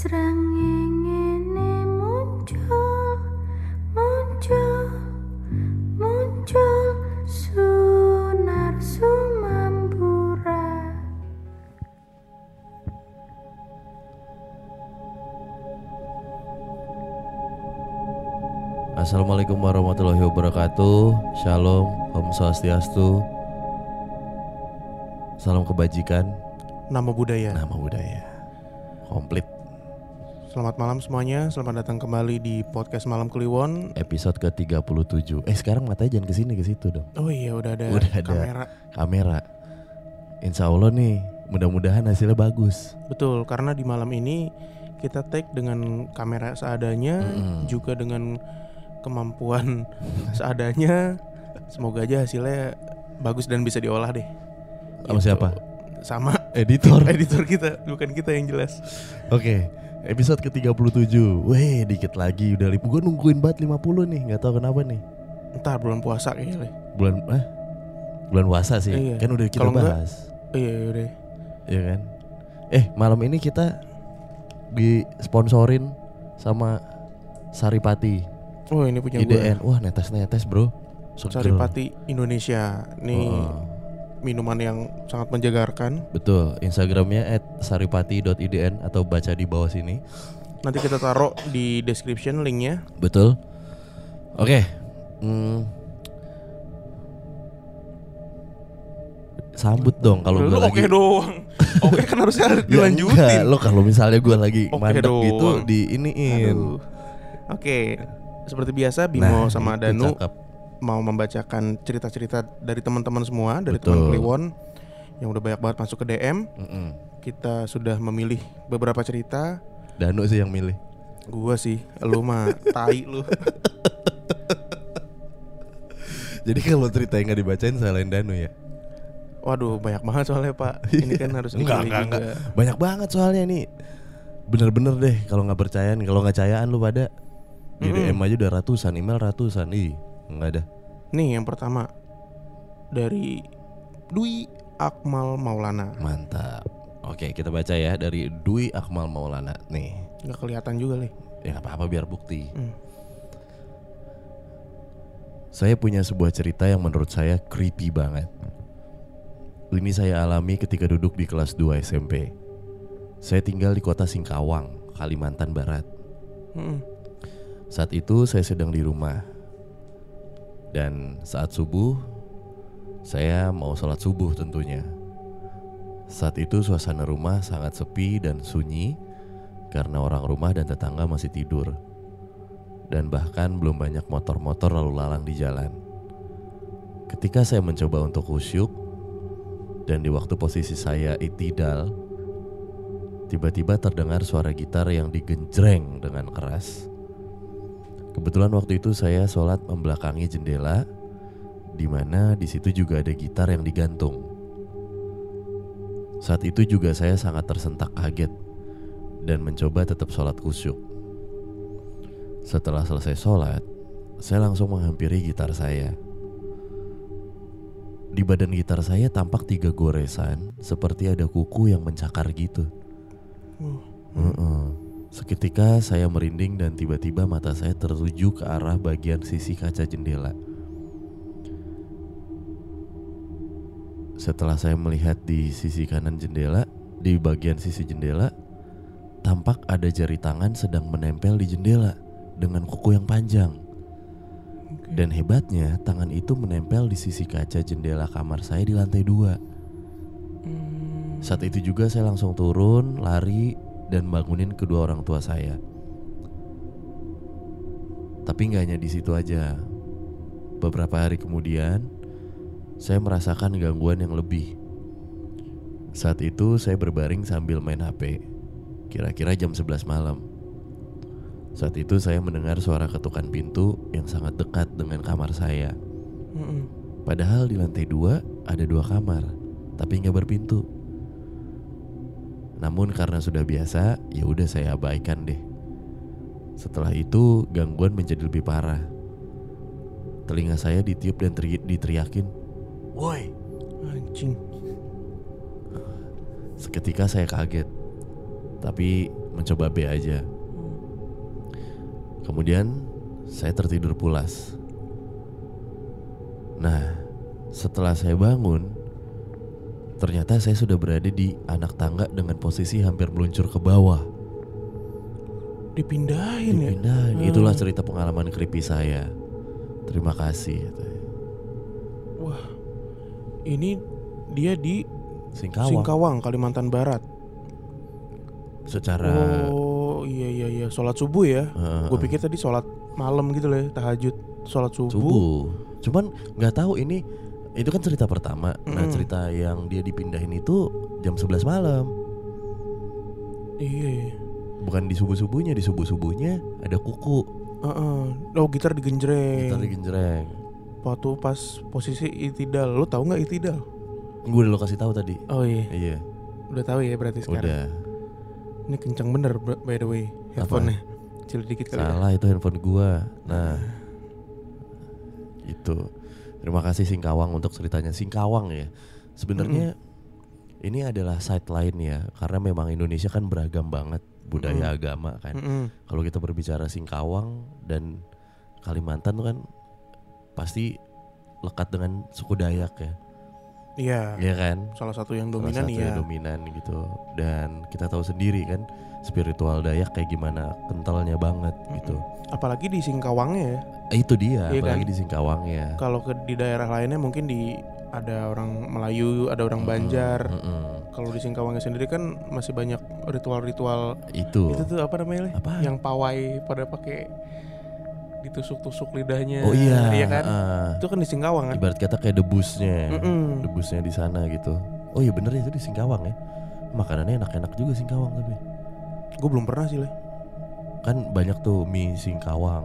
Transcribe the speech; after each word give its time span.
Srengenge 0.00 1.84
muncul, 1.84 3.20
muncul, 3.92 4.88
muncul 6.00 6.84
Sunar 7.28 8.80
Sumambura. 8.80 10.64
Assalamualaikum 18.96 19.60
warahmatullahi 19.60 20.24
wabarakatuh. 20.24 21.12
Shalom, 21.44 21.92
Om 22.16 22.32
Swastiastu. 22.32 23.20
Salam 25.36 25.68
kebajikan, 25.68 26.32
Nama 26.88 27.12
budaya. 27.12 27.52
nama 27.52 27.76
budaya 27.76 28.24
Komplit 29.12 29.59
Selamat 30.50 30.74
malam 30.76 30.98
semuanya. 30.98 31.46
Selamat 31.48 31.82
datang 31.82 31.96
kembali 31.96 32.36
di 32.36 32.66
podcast 32.66 33.06
Malam 33.06 33.30
Kliwon. 33.30 33.94
episode 33.94 34.34
ke-37 34.36 35.46
Eh 35.46 35.54
sekarang 35.54 35.86
matanya 35.86 36.18
jangan 36.18 36.26
ke 36.26 36.34
sini 36.34 36.52
ke 36.52 36.64
situ 36.64 36.90
dong 36.90 37.06
Oh 37.14 37.30
iya 37.30 37.54
udah 37.54 37.72
ada 37.72 37.86
Udah 37.88 38.10
ada. 38.10 38.26
kamera. 38.26 38.64
Kamera 38.90 39.38
Insya 40.40 40.66
Allah 40.66 40.90
nih 40.90 41.22
mudah-mudahan 41.48 42.02
hasilnya 42.04 42.34
bagus 42.34 42.98
Betul, 43.06 43.42
karena 43.44 43.70
di 43.70 43.82
malam 43.82 44.10
ini 44.10 44.50
kita 45.00 45.24
take 45.24 45.48
dengan 45.50 45.80
kamera 46.12 46.52
seadanya, 46.52 47.24
Mm-mm. 47.24 47.64
juga 47.64 47.96
dengan 47.96 48.36
kemampuan 49.00 49.88
seadanya. 50.36 51.16
Semoga 51.66 52.04
aja 52.04 52.20
hasilnya 52.20 52.76
bagus 53.16 53.48
dan 53.48 53.64
bisa 53.64 53.80
diolah 53.80 54.12
deh. 54.12 54.26
Sama 55.00 55.16
Gitu. 55.16 55.24
siapa? 55.24 55.48
Sama 56.04 56.32
Editor 56.52 57.06
editor 57.12 57.42
kita, 57.44 57.78
bukan 57.80 58.10
kita 58.10 58.30
yang 58.32 58.46
jelas. 58.46 58.82
Oke 59.28 59.70
Episode 60.00 60.40
ke-37 60.40 61.12
Weh 61.44 61.84
dikit 61.84 62.16
lagi 62.16 62.56
udah 62.56 62.66
lip 62.66 62.80
Gue 62.80 62.98
nungguin 62.98 63.36
banget 63.36 63.62
50 63.62 63.76
nih 64.08 64.20
Gak 64.28 64.40
tahu 64.40 64.52
kenapa 64.56 64.80
nih 64.80 64.96
Entar 65.52 65.76
bulan 65.76 66.00
puasa 66.00 66.32
kayaknya. 66.32 66.56
Le. 66.58 66.68
Bulan 66.96 67.14
eh? 67.28 67.44
Bulan 68.28 68.46
puasa 68.46 68.74
sih 68.78 68.90
Iya. 68.90 69.16
Kan 69.16 69.30
udah 69.30 69.46
kita 69.46 69.60
enggak- 69.62 69.84
bahas 69.84 70.10
Oh, 70.50 70.56
iya 70.56 70.72
udah. 70.88 71.08
Iya 71.68 71.80
kan 71.86 72.00
Eh 72.72 72.84
malam 72.96 73.20
ini 73.20 73.36
kita 73.36 73.78
Disponsorin 74.72 75.92
Sama 76.34 76.80
Saripati 77.52 78.24
Oh 78.70 78.88
ini 78.88 78.98
punya 78.98 79.20
gue. 79.20 79.28
IDN 79.28 79.60
Wah 79.60 79.78
netes-netes 79.78 80.42
bro 80.44 80.72
Seger. 81.12 81.44
Saripati 81.44 81.92
Indonesia. 82.06 82.88
Nih 82.96 83.28
Oh, 83.28 83.68
minuman 84.20 84.56
yang 84.56 84.76
sangat 85.06 85.28
menjagarkan. 85.28 86.04
Betul 86.10 86.56
Instagramnya 86.60 87.24
at 87.30 87.42
saripati.idn 87.60 88.80
Atau 88.80 89.02
baca 89.02 89.32
di 89.32 89.44
bawah 89.44 89.66
sini 89.66 89.98
Nanti 90.60 90.78
kita 90.78 90.96
taruh 90.96 91.32
di 91.48 91.80
description 91.80 92.40
linknya. 92.40 92.84
Betul 92.96 93.36
Oke 94.34 94.64
Hmm. 95.20 95.68
Sambut 99.52 99.92
dong 100.00 100.24
kalau 100.24 100.40
gue 100.40 100.56
oke 100.56 100.64
lagi 100.72 100.88
doang. 100.88 101.44
Oke 101.84 102.02
kan 102.02 102.16
harusnya 102.18 102.46
Ya 102.48 102.64
dilanjutin. 102.64 103.12
enggak, 103.12 103.44
lo 103.44 103.56
kalau 103.60 103.84
misalnya 103.84 104.16
gue 104.16 104.32
lagi 104.32 104.64
Oke 104.66 104.80
mandek 104.80 105.04
gitu 105.04 105.36
doang. 105.36 105.68
di 105.68 105.78
iniin. 105.92 106.56
Oke. 107.46 108.00
Seperti 108.48 108.72
biasa 108.72 109.04
Bimo 109.06 109.52
sama 109.52 109.76
itu 109.76 109.84
Danu 109.84 110.16
cakep. 110.16 110.32
Mau 110.80 110.98
membacakan 110.98 111.76
cerita-cerita 111.80 112.42
dari 112.58 112.80
teman-teman 112.80 113.22
semua, 113.22 113.60
dari 113.60 113.76
Betul. 113.76 113.94
teman 113.96 114.08
Kliwon 114.10 114.42
yang 115.20 115.28
udah 115.28 115.40
banyak 115.40 115.60
banget 115.60 115.76
masuk 115.78 116.02
ke 116.02 116.16
DM. 116.16 116.48
Mm-mm. 116.56 116.86
Kita 117.20 117.68
sudah 117.68 118.00
memilih 118.00 118.40
beberapa 118.66 119.04
cerita. 119.04 119.60
Danu 120.00 120.24
sih 120.24 120.40
yang 120.40 120.48
milih. 120.48 120.72
Gua 121.28 121.54
sih, 121.54 121.84
lu 122.00 122.24
mah 122.24 122.48
tai 122.74 123.04
lu. 123.04 123.20
Jadi 126.40 126.60
kalau 126.64 126.88
cerita 126.88 127.20
yang 127.20 127.28
nggak 127.30 127.40
dibacain 127.44 127.76
selain 127.76 128.08
Danu 128.08 128.32
ya. 128.32 128.48
Waduh, 129.40 129.76
banyak 129.76 130.00
banget 130.00 130.24
soalnya, 130.28 130.52
Pak. 130.52 130.74
Ini 131.04 131.14
kan 131.16 131.30
harus 131.36 131.52
Enggak, 131.52 131.84
enggak, 131.84 132.02
juga. 132.08 132.16
enggak. 132.16 132.34
Banyak 132.56 132.76
banget 132.80 133.08
soalnya 133.12 133.42
nih. 133.44 133.64
Bener-bener 134.50 134.94
deh 134.98 135.16
kalau 135.28 135.44
nggak 135.46 135.60
percayaan, 135.60 136.00
kalau 136.02 136.20
nggak 136.24 136.36
cayaan 136.36 136.66
lu 136.68 136.80
pada 136.80 137.12
di 137.80 137.88
Mm-mm. 137.88 138.12
DM 138.12 138.20
aja 138.20 138.34
udah 138.40 138.50
ratusan, 138.60 138.92
email 138.96 139.20
ratusan. 139.20 139.68
Ih, 139.72 139.92
enggak 140.28 140.48
ada. 140.56 140.62
Nih 141.10 141.34
yang 141.38 141.44
pertama 141.46 141.90
dari 142.94 143.42
Dwi 144.10 144.46
Akmal 144.78 145.38
Maulana. 145.38 145.94
Mantap. 145.98 146.66
Oke, 147.06 147.34
kita 147.34 147.50
baca 147.50 147.74
ya 147.74 147.98
dari 147.98 148.30
Dwi 148.30 148.70
Akmal 148.70 149.10
Maulana 149.10 149.58
nih. 149.66 149.94
Nggak 150.26 150.38
kelihatan 150.38 150.74
juga 150.78 150.94
nih. 151.00 151.12
Ya 151.42 151.58
apa-apa 151.58 151.88
biar 151.88 152.04
bukti. 152.04 152.50
Hmm. 152.52 152.72
Saya 155.50 155.74
punya 155.74 156.06
sebuah 156.06 156.30
cerita 156.30 156.70
yang 156.70 156.78
menurut 156.78 157.10
saya 157.10 157.40
creepy 157.42 157.90
banget. 157.90 158.30
Ini 159.70 159.90
saya 159.94 160.22
alami 160.22 160.58
ketika 160.58 160.86
duduk 160.86 161.14
di 161.14 161.26
kelas 161.26 161.54
2 161.54 161.78
SMP. 161.82 162.30
Saya 163.22 163.38
tinggal 163.38 163.74
di 163.74 163.82
kota 163.82 164.06
Singkawang, 164.06 164.94
Kalimantan 164.98 165.54
Barat. 165.54 165.86
Mm-mm. 166.58 166.82
Saat 167.70 167.94
itu 167.94 168.26
saya 168.26 168.42
sedang 168.42 168.74
di 168.74 168.82
rumah. 168.82 169.22
Dan 170.70 171.18
saat 171.26 171.50
subuh, 171.50 171.98
saya 173.02 173.50
mau 173.50 173.74
sholat 173.74 173.98
subuh 173.98 174.30
tentunya. 174.36 174.86
Saat 176.10 176.38
itu 176.42 176.62
suasana 176.62 177.06
rumah 177.06 177.38
sangat 177.42 177.78
sepi 177.78 178.18
dan 178.18 178.42
sunyi 178.42 178.98
karena 179.70 180.02
orang 180.02 180.26
rumah 180.26 180.50
dan 180.50 180.66
tetangga 180.66 181.06
masih 181.06 181.30
tidur. 181.30 181.74
Dan 182.90 183.06
bahkan 183.06 183.54
belum 183.54 183.78
banyak 183.78 184.06
motor-motor 184.10 184.74
lalu 184.74 184.92
lalang 184.98 185.22
di 185.22 185.34
jalan. 185.38 185.70
Ketika 187.06 187.46
saya 187.46 187.62
mencoba 187.62 188.06
untuk 188.06 188.26
khusyuk 188.26 188.70
dan 189.86 190.02
di 190.02 190.10
waktu 190.10 190.34
posisi 190.34 190.74
saya 190.74 191.14
itidal, 191.18 191.90
tiba-tiba 193.30 193.78
terdengar 193.78 194.26
suara 194.26 194.50
gitar 194.50 194.90
yang 194.90 195.10
digenjreng 195.10 196.02
dengan 196.02 196.30
keras. 196.30 196.90
Kebetulan 198.20 198.52
waktu 198.52 198.76
itu 198.76 198.92
saya 198.92 199.24
sholat 199.24 199.64
membelakangi 199.64 200.28
jendela, 200.28 200.84
di 201.72 201.88
mana 201.88 202.36
di 202.36 202.44
situ 202.44 202.68
juga 202.68 203.00
ada 203.00 203.08
gitar 203.16 203.48
yang 203.48 203.64
digantung. 203.64 204.20
Saat 206.20 206.44
itu 206.44 206.68
juga 206.68 206.92
saya 206.92 207.16
sangat 207.16 207.48
tersentak 207.48 207.88
kaget 207.96 208.28
dan 209.24 209.40
mencoba 209.40 209.88
tetap 209.88 210.12
sholat 210.12 210.36
khusyuk. 210.36 210.76
Setelah 212.44 212.84
selesai 212.84 213.16
sholat, 213.16 213.64
saya 214.20 214.44
langsung 214.44 214.68
menghampiri 214.76 215.24
gitar 215.24 215.56
saya. 215.56 215.96
Di 218.12 218.20
badan 218.20 218.52
gitar 218.52 218.84
saya 218.84 219.08
tampak 219.08 219.48
tiga 219.48 219.72
goresan, 219.72 220.52
seperti 220.60 221.08
ada 221.08 221.24
kuku 221.24 221.72
yang 221.72 221.80
mencakar 221.80 222.28
gitu. 222.36 222.68
Uh, 223.56 223.80
Heeh. 224.12 224.89
Seketika 225.10 225.82
saya 225.82 226.06
merinding 226.06 226.54
dan 226.54 226.78
tiba-tiba 226.78 227.26
mata 227.26 227.50
saya 227.50 227.74
tertuju 227.74 228.30
ke 228.30 228.46
arah 228.46 228.78
bagian 228.78 229.18
sisi 229.26 229.58
kaca 229.58 229.82
jendela. 229.82 230.30
Setelah 234.14 234.54
saya 234.54 234.78
melihat 234.78 235.18
di 235.26 235.50
sisi 235.50 235.82
kanan 235.82 236.14
jendela, 236.14 236.62
di 237.02 237.18
bagian 237.18 237.58
sisi 237.58 237.82
jendela, 237.82 238.30
tampak 239.26 239.66
ada 239.66 239.90
jari 239.90 240.14
tangan 240.14 240.54
sedang 240.54 240.86
menempel 240.86 241.42
di 241.42 241.58
jendela 241.58 241.98
dengan 242.38 242.62
kuku 242.62 242.94
yang 242.94 243.02
panjang. 243.02 243.50
Dan 244.94 245.10
hebatnya, 245.10 245.74
tangan 245.82 246.14
itu 246.14 246.38
menempel 246.38 246.86
di 246.86 246.94
sisi 246.94 247.26
kaca 247.26 247.66
jendela 247.66 248.06
kamar 248.06 248.46
saya 248.46 248.62
di 248.62 248.78
lantai 248.78 249.02
dua. 249.02 249.34
Hmm. 250.46 251.18
Saat 251.18 251.42
itu 251.50 251.58
juga 251.74 251.90
saya 251.90 252.06
langsung 252.06 252.30
turun, 252.38 253.02
lari, 253.02 253.58
dan 253.90 254.06
bangunin 254.06 254.54
kedua 254.54 254.86
orang 254.86 255.02
tua 255.02 255.18
saya. 255.18 255.58
Tapi 258.24 258.40
nggak 258.46 258.62
hanya 258.62 258.78
di 258.78 258.86
situ 258.86 259.10
aja. 259.10 259.58
Beberapa 260.62 261.02
hari 261.02 261.18
kemudian, 261.18 261.82
saya 262.78 263.02
merasakan 263.02 263.58
gangguan 263.58 263.98
yang 263.98 264.14
lebih. 264.14 264.54
Saat 265.90 266.22
itu 266.22 266.54
saya 266.54 266.78
berbaring 266.78 267.26
sambil 267.26 267.58
main 267.58 267.82
HP. 267.82 268.22
Kira-kira 268.88 269.34
jam 269.34 269.50
11 269.50 269.82
malam. 269.82 270.22
Saat 271.50 271.74
itu 271.74 271.98
saya 271.98 272.22
mendengar 272.22 272.62
suara 272.62 272.86
ketukan 272.86 273.26
pintu 273.26 273.90
yang 273.90 274.06
sangat 274.06 274.38
dekat 274.38 274.70
dengan 274.78 275.02
kamar 275.02 275.34
saya. 275.34 275.74
Padahal 277.02 277.50
di 277.50 277.58
lantai 277.58 277.90
dua 277.90 278.22
ada 278.46 278.62
dua 278.62 278.86
kamar, 278.86 279.26
tapi 279.74 279.98
nggak 279.98 280.14
berpintu. 280.22 280.79
Namun 282.60 282.92
karena 282.92 283.18
sudah 283.18 283.40
biasa, 283.40 283.96
ya 284.12 284.24
udah 284.28 284.44
saya 284.44 284.76
abaikan 284.76 285.24
deh. 285.24 285.40
Setelah 286.60 286.92
itu 286.92 287.48
gangguan 287.48 287.96
menjadi 287.96 288.20
lebih 288.28 288.44
parah. 288.44 288.84
Telinga 290.28 290.60
saya 290.60 290.84
ditiup 290.84 291.16
dan 291.16 291.32
teri- 291.32 291.64
diteriakin, 291.64 292.28
"Woi!" 292.92 293.32
Anjing. 293.88 294.36
Seketika 296.60 297.08
saya 297.08 297.24
kaget. 297.24 297.64
Tapi 298.60 299.08
mencoba 299.32 299.72
B 299.72 299.88
aja. 299.88 300.20
Kemudian 302.28 302.84
saya 303.24 303.56
tertidur 303.56 303.96
pulas. 303.96 304.52
Nah, 306.60 306.92
setelah 307.48 307.96
saya 307.96 308.12
bangun, 308.12 308.68
ternyata 310.00 310.40
saya 310.40 310.56
sudah 310.56 310.80
berada 310.80 311.06
di 311.06 311.36
anak 311.44 311.76
tangga 311.76 312.08
dengan 312.08 312.34
posisi 312.34 312.80
hampir 312.80 313.12
meluncur 313.12 313.46
ke 313.46 313.60
bawah. 313.60 314.00
Dipindahin 315.76 316.56
ya. 316.58 316.70
Dipindahin. 316.74 317.16
Itulah 317.22 317.54
cerita 317.54 317.84
pengalaman 317.84 318.32
creepy 318.32 318.58
saya. 318.58 319.06
Terima 319.86 320.16
kasih. 320.16 320.66
Wah. 322.18 322.42
Ini 323.44 323.78
dia 324.32 324.56
di 324.56 324.82
Singkawang. 325.30 325.70
Singkawang, 325.70 326.16
Kalimantan 326.18 326.68
Barat. 326.68 326.98
Secara 328.66 329.46
Oh 329.50 330.02
iya 330.06 330.26
iya 330.30 330.46
iya, 330.48 330.66
sholat 330.70 330.94
subuh 330.94 331.26
ya. 331.26 331.44
eh, 331.50 331.86
Gue 331.86 331.98
pikir 332.00 332.18
tadi 332.18 332.34
sholat 332.34 332.62
malam 332.94 333.30
gitu 333.34 333.50
loh, 333.50 333.58
ya, 333.58 333.68
tahajud, 333.70 334.14
sholat 334.46 334.72
subuh. 334.72 334.90
subuh. 334.90 335.40
Cuman 335.80 336.04
nggak 336.34 336.54
tahu 336.54 336.78
ini 336.78 337.02
itu 337.52 337.68
kan 337.68 337.80
cerita 337.80 338.04
pertama. 338.04 338.54
Nah, 338.62 338.82
Mm-mm. 338.82 338.92
cerita 338.92 339.26
yang 339.28 339.66
dia 339.66 339.80
dipindahin 339.80 340.30
itu 340.32 340.70
jam 341.00 341.14
11 341.14 341.42
malam. 341.42 341.84
Iya. 343.56 344.14
Bukan 344.60 344.86
di 344.86 344.94
subuh-subuhnya, 344.94 345.52
di 345.52 345.60
subuh-subuhnya 345.60 346.38
ada 346.62 346.76
kuku. 346.76 347.24
Heeh. 347.60 348.00
Oh 348.34 348.48
gitar 348.48 348.72
digenjreng. 348.72 349.48
Kita 349.48 349.58
di 349.58 349.68
genjreng. 349.68 350.24
Waktu 350.80 351.08
pas 351.16 351.36
posisi 351.66 352.08
itidal, 352.08 352.72
lo 352.72 352.84
tau 352.84 353.04
nggak 353.04 353.20
itidal? 353.20 353.60
Gue 354.22 354.40
udah 354.44 354.52
lo 354.52 354.58
kasih 354.58 354.76
tahu 354.76 354.92
tadi. 354.92 355.16
Oh 355.28 355.44
iya, 355.44 355.64
Iya, 355.68 355.96
udah 356.48 356.64
tahu 356.64 356.80
ya 356.80 356.96
berarti 356.96 357.20
sekarang. 357.20 357.44
udah. 357.44 357.64
Ini 358.64 358.76
kencang 358.78 359.08
bener 359.10 359.32
by 359.36 359.76
the 359.76 359.84
way, 359.84 360.04
headphone-nya. 360.32 360.80
Kecil 361.24 361.44
dikit 361.44 361.68
kali. 361.68 361.80
ya. 361.80 361.88
Salah 361.90 362.10
itu 362.12 362.24
handphone 362.24 362.58
gua. 362.58 363.04
Nah, 363.24 363.60
itu. 365.44 365.76
Terima 366.40 366.64
kasih 366.64 366.88
Singkawang 366.88 367.36
untuk 367.36 367.52
ceritanya. 367.52 367.92
Singkawang 367.92 368.48
ya. 368.52 368.66
Sebenarnya 369.12 369.76
ini 370.64 370.84
adalah 370.84 371.20
side 371.20 371.48
lain 371.48 371.76
ya, 371.80 372.04
karena 372.16 372.40
memang 372.40 372.72
Indonesia 372.72 373.08
kan 373.12 373.28
beragam 373.28 373.68
banget 373.68 374.00
budaya 374.30 374.72
agama 374.76 375.16
kan. 375.20 375.36
Mm-mm. 375.36 375.62
Kalau 375.88 376.02
kita 376.04 376.16
berbicara 376.16 376.68
Singkawang 376.70 377.44
dan 377.68 378.00
Kalimantan 378.60 379.16
tuh 379.16 379.24
kan 379.24 379.36
pasti 380.36 380.76
lekat 381.40 381.72
dengan 381.72 382.04
suku 382.12 382.36
Dayak 382.36 382.74
ya. 382.80 382.92
Iya. 383.74 384.18
Iya 384.18 384.34
kan? 384.34 384.56
Salah 384.74 384.94
satu 384.94 385.14
yang 385.14 385.30
Salah 385.30 385.46
dominan 385.46 385.64
satu 385.66 385.74
ya. 385.74 385.82
yang 385.86 385.98
dominan 385.98 386.38
gitu. 386.52 386.78
Dan 387.14 387.48
kita 387.70 387.86
tahu 387.86 388.02
sendiri 388.02 388.42
kan 388.46 388.66
spiritual 389.00 389.62
Dayak 389.62 389.94
kayak 389.94 390.10
gimana 390.10 390.52
kentalnya 390.68 391.16
banget 391.16 391.54
gitu. 391.74 391.96
Apalagi 392.30 392.66
di 392.68 392.78
Singkawangnya 392.78 393.44
ya. 393.44 393.60
Itu 393.90 394.14
dia, 394.14 394.50
Iya 394.54 394.62
apalagi 394.62 394.84
kan? 394.84 394.90
di 394.90 394.94
Singkawangnya. 394.94 395.66
Kalau 395.76 395.98
ke 395.98 396.14
di 396.24 396.34
daerah 396.34 396.66
lainnya 396.66 396.98
mungkin 396.98 397.26
di 397.26 397.58
ada 397.90 398.30
orang 398.30 398.70
Melayu, 398.70 399.26
ada 399.34 399.42
orang 399.42 399.66
Banjar. 399.66 400.30
Mm-mm. 400.30 400.94
Kalau 400.94 401.10
di 401.10 401.18
Singkawangnya 401.18 401.58
sendiri 401.58 401.90
kan 401.90 402.14
masih 402.30 402.54
banyak 402.54 402.78
ritual-ritual 403.10 403.98
Itu. 404.14 404.54
itu 404.54 404.62
tuh 404.62 404.78
apa 404.78 405.02
namanya? 405.02 405.34
Apaan? 405.34 405.62
Yang 405.66 405.76
pawai 405.82 406.18
pada 406.46 406.70
pakai 406.70 407.10
ditusuk-tusuk 408.22 408.92
lidahnya. 408.94 409.44
Oh 409.44 409.52
iya, 409.56 409.92
Iya 409.92 410.06
kan? 410.08 410.24
ah. 410.24 410.68
Itu 410.76 410.86
kan 410.88 410.98
di 411.00 411.08
Singkawang 411.08 411.52
kan? 411.52 411.56
Ibarat 411.56 411.78
kata 411.80 411.96
kayak 411.96 412.16
debusnya, 412.20 412.92
Mm-mm. 412.96 413.44
debusnya 413.44 413.80
di 413.80 413.92
sana 413.92 414.28
gitu. 414.28 414.60
Oh 414.92 415.00
iya 415.00 415.10
bener 415.14 415.32
ya 415.36 415.44
itu 415.46 415.52
di 415.52 415.62
Singkawang 415.62 416.04
ya. 416.06 416.14
Makanannya 416.76 417.18
enak-enak 417.20 417.52
juga 417.56 417.72
Singkawang 417.74 418.12
tapi. 418.14 418.34
Gue 419.20 419.28
belum 419.28 419.44
pernah 419.44 419.66
sih, 419.68 419.80
Le. 419.82 419.88
Kan 420.80 421.12
banyak 421.12 421.40
tuh 421.44 421.64
mie 421.68 421.96
Singkawang. 421.96 422.64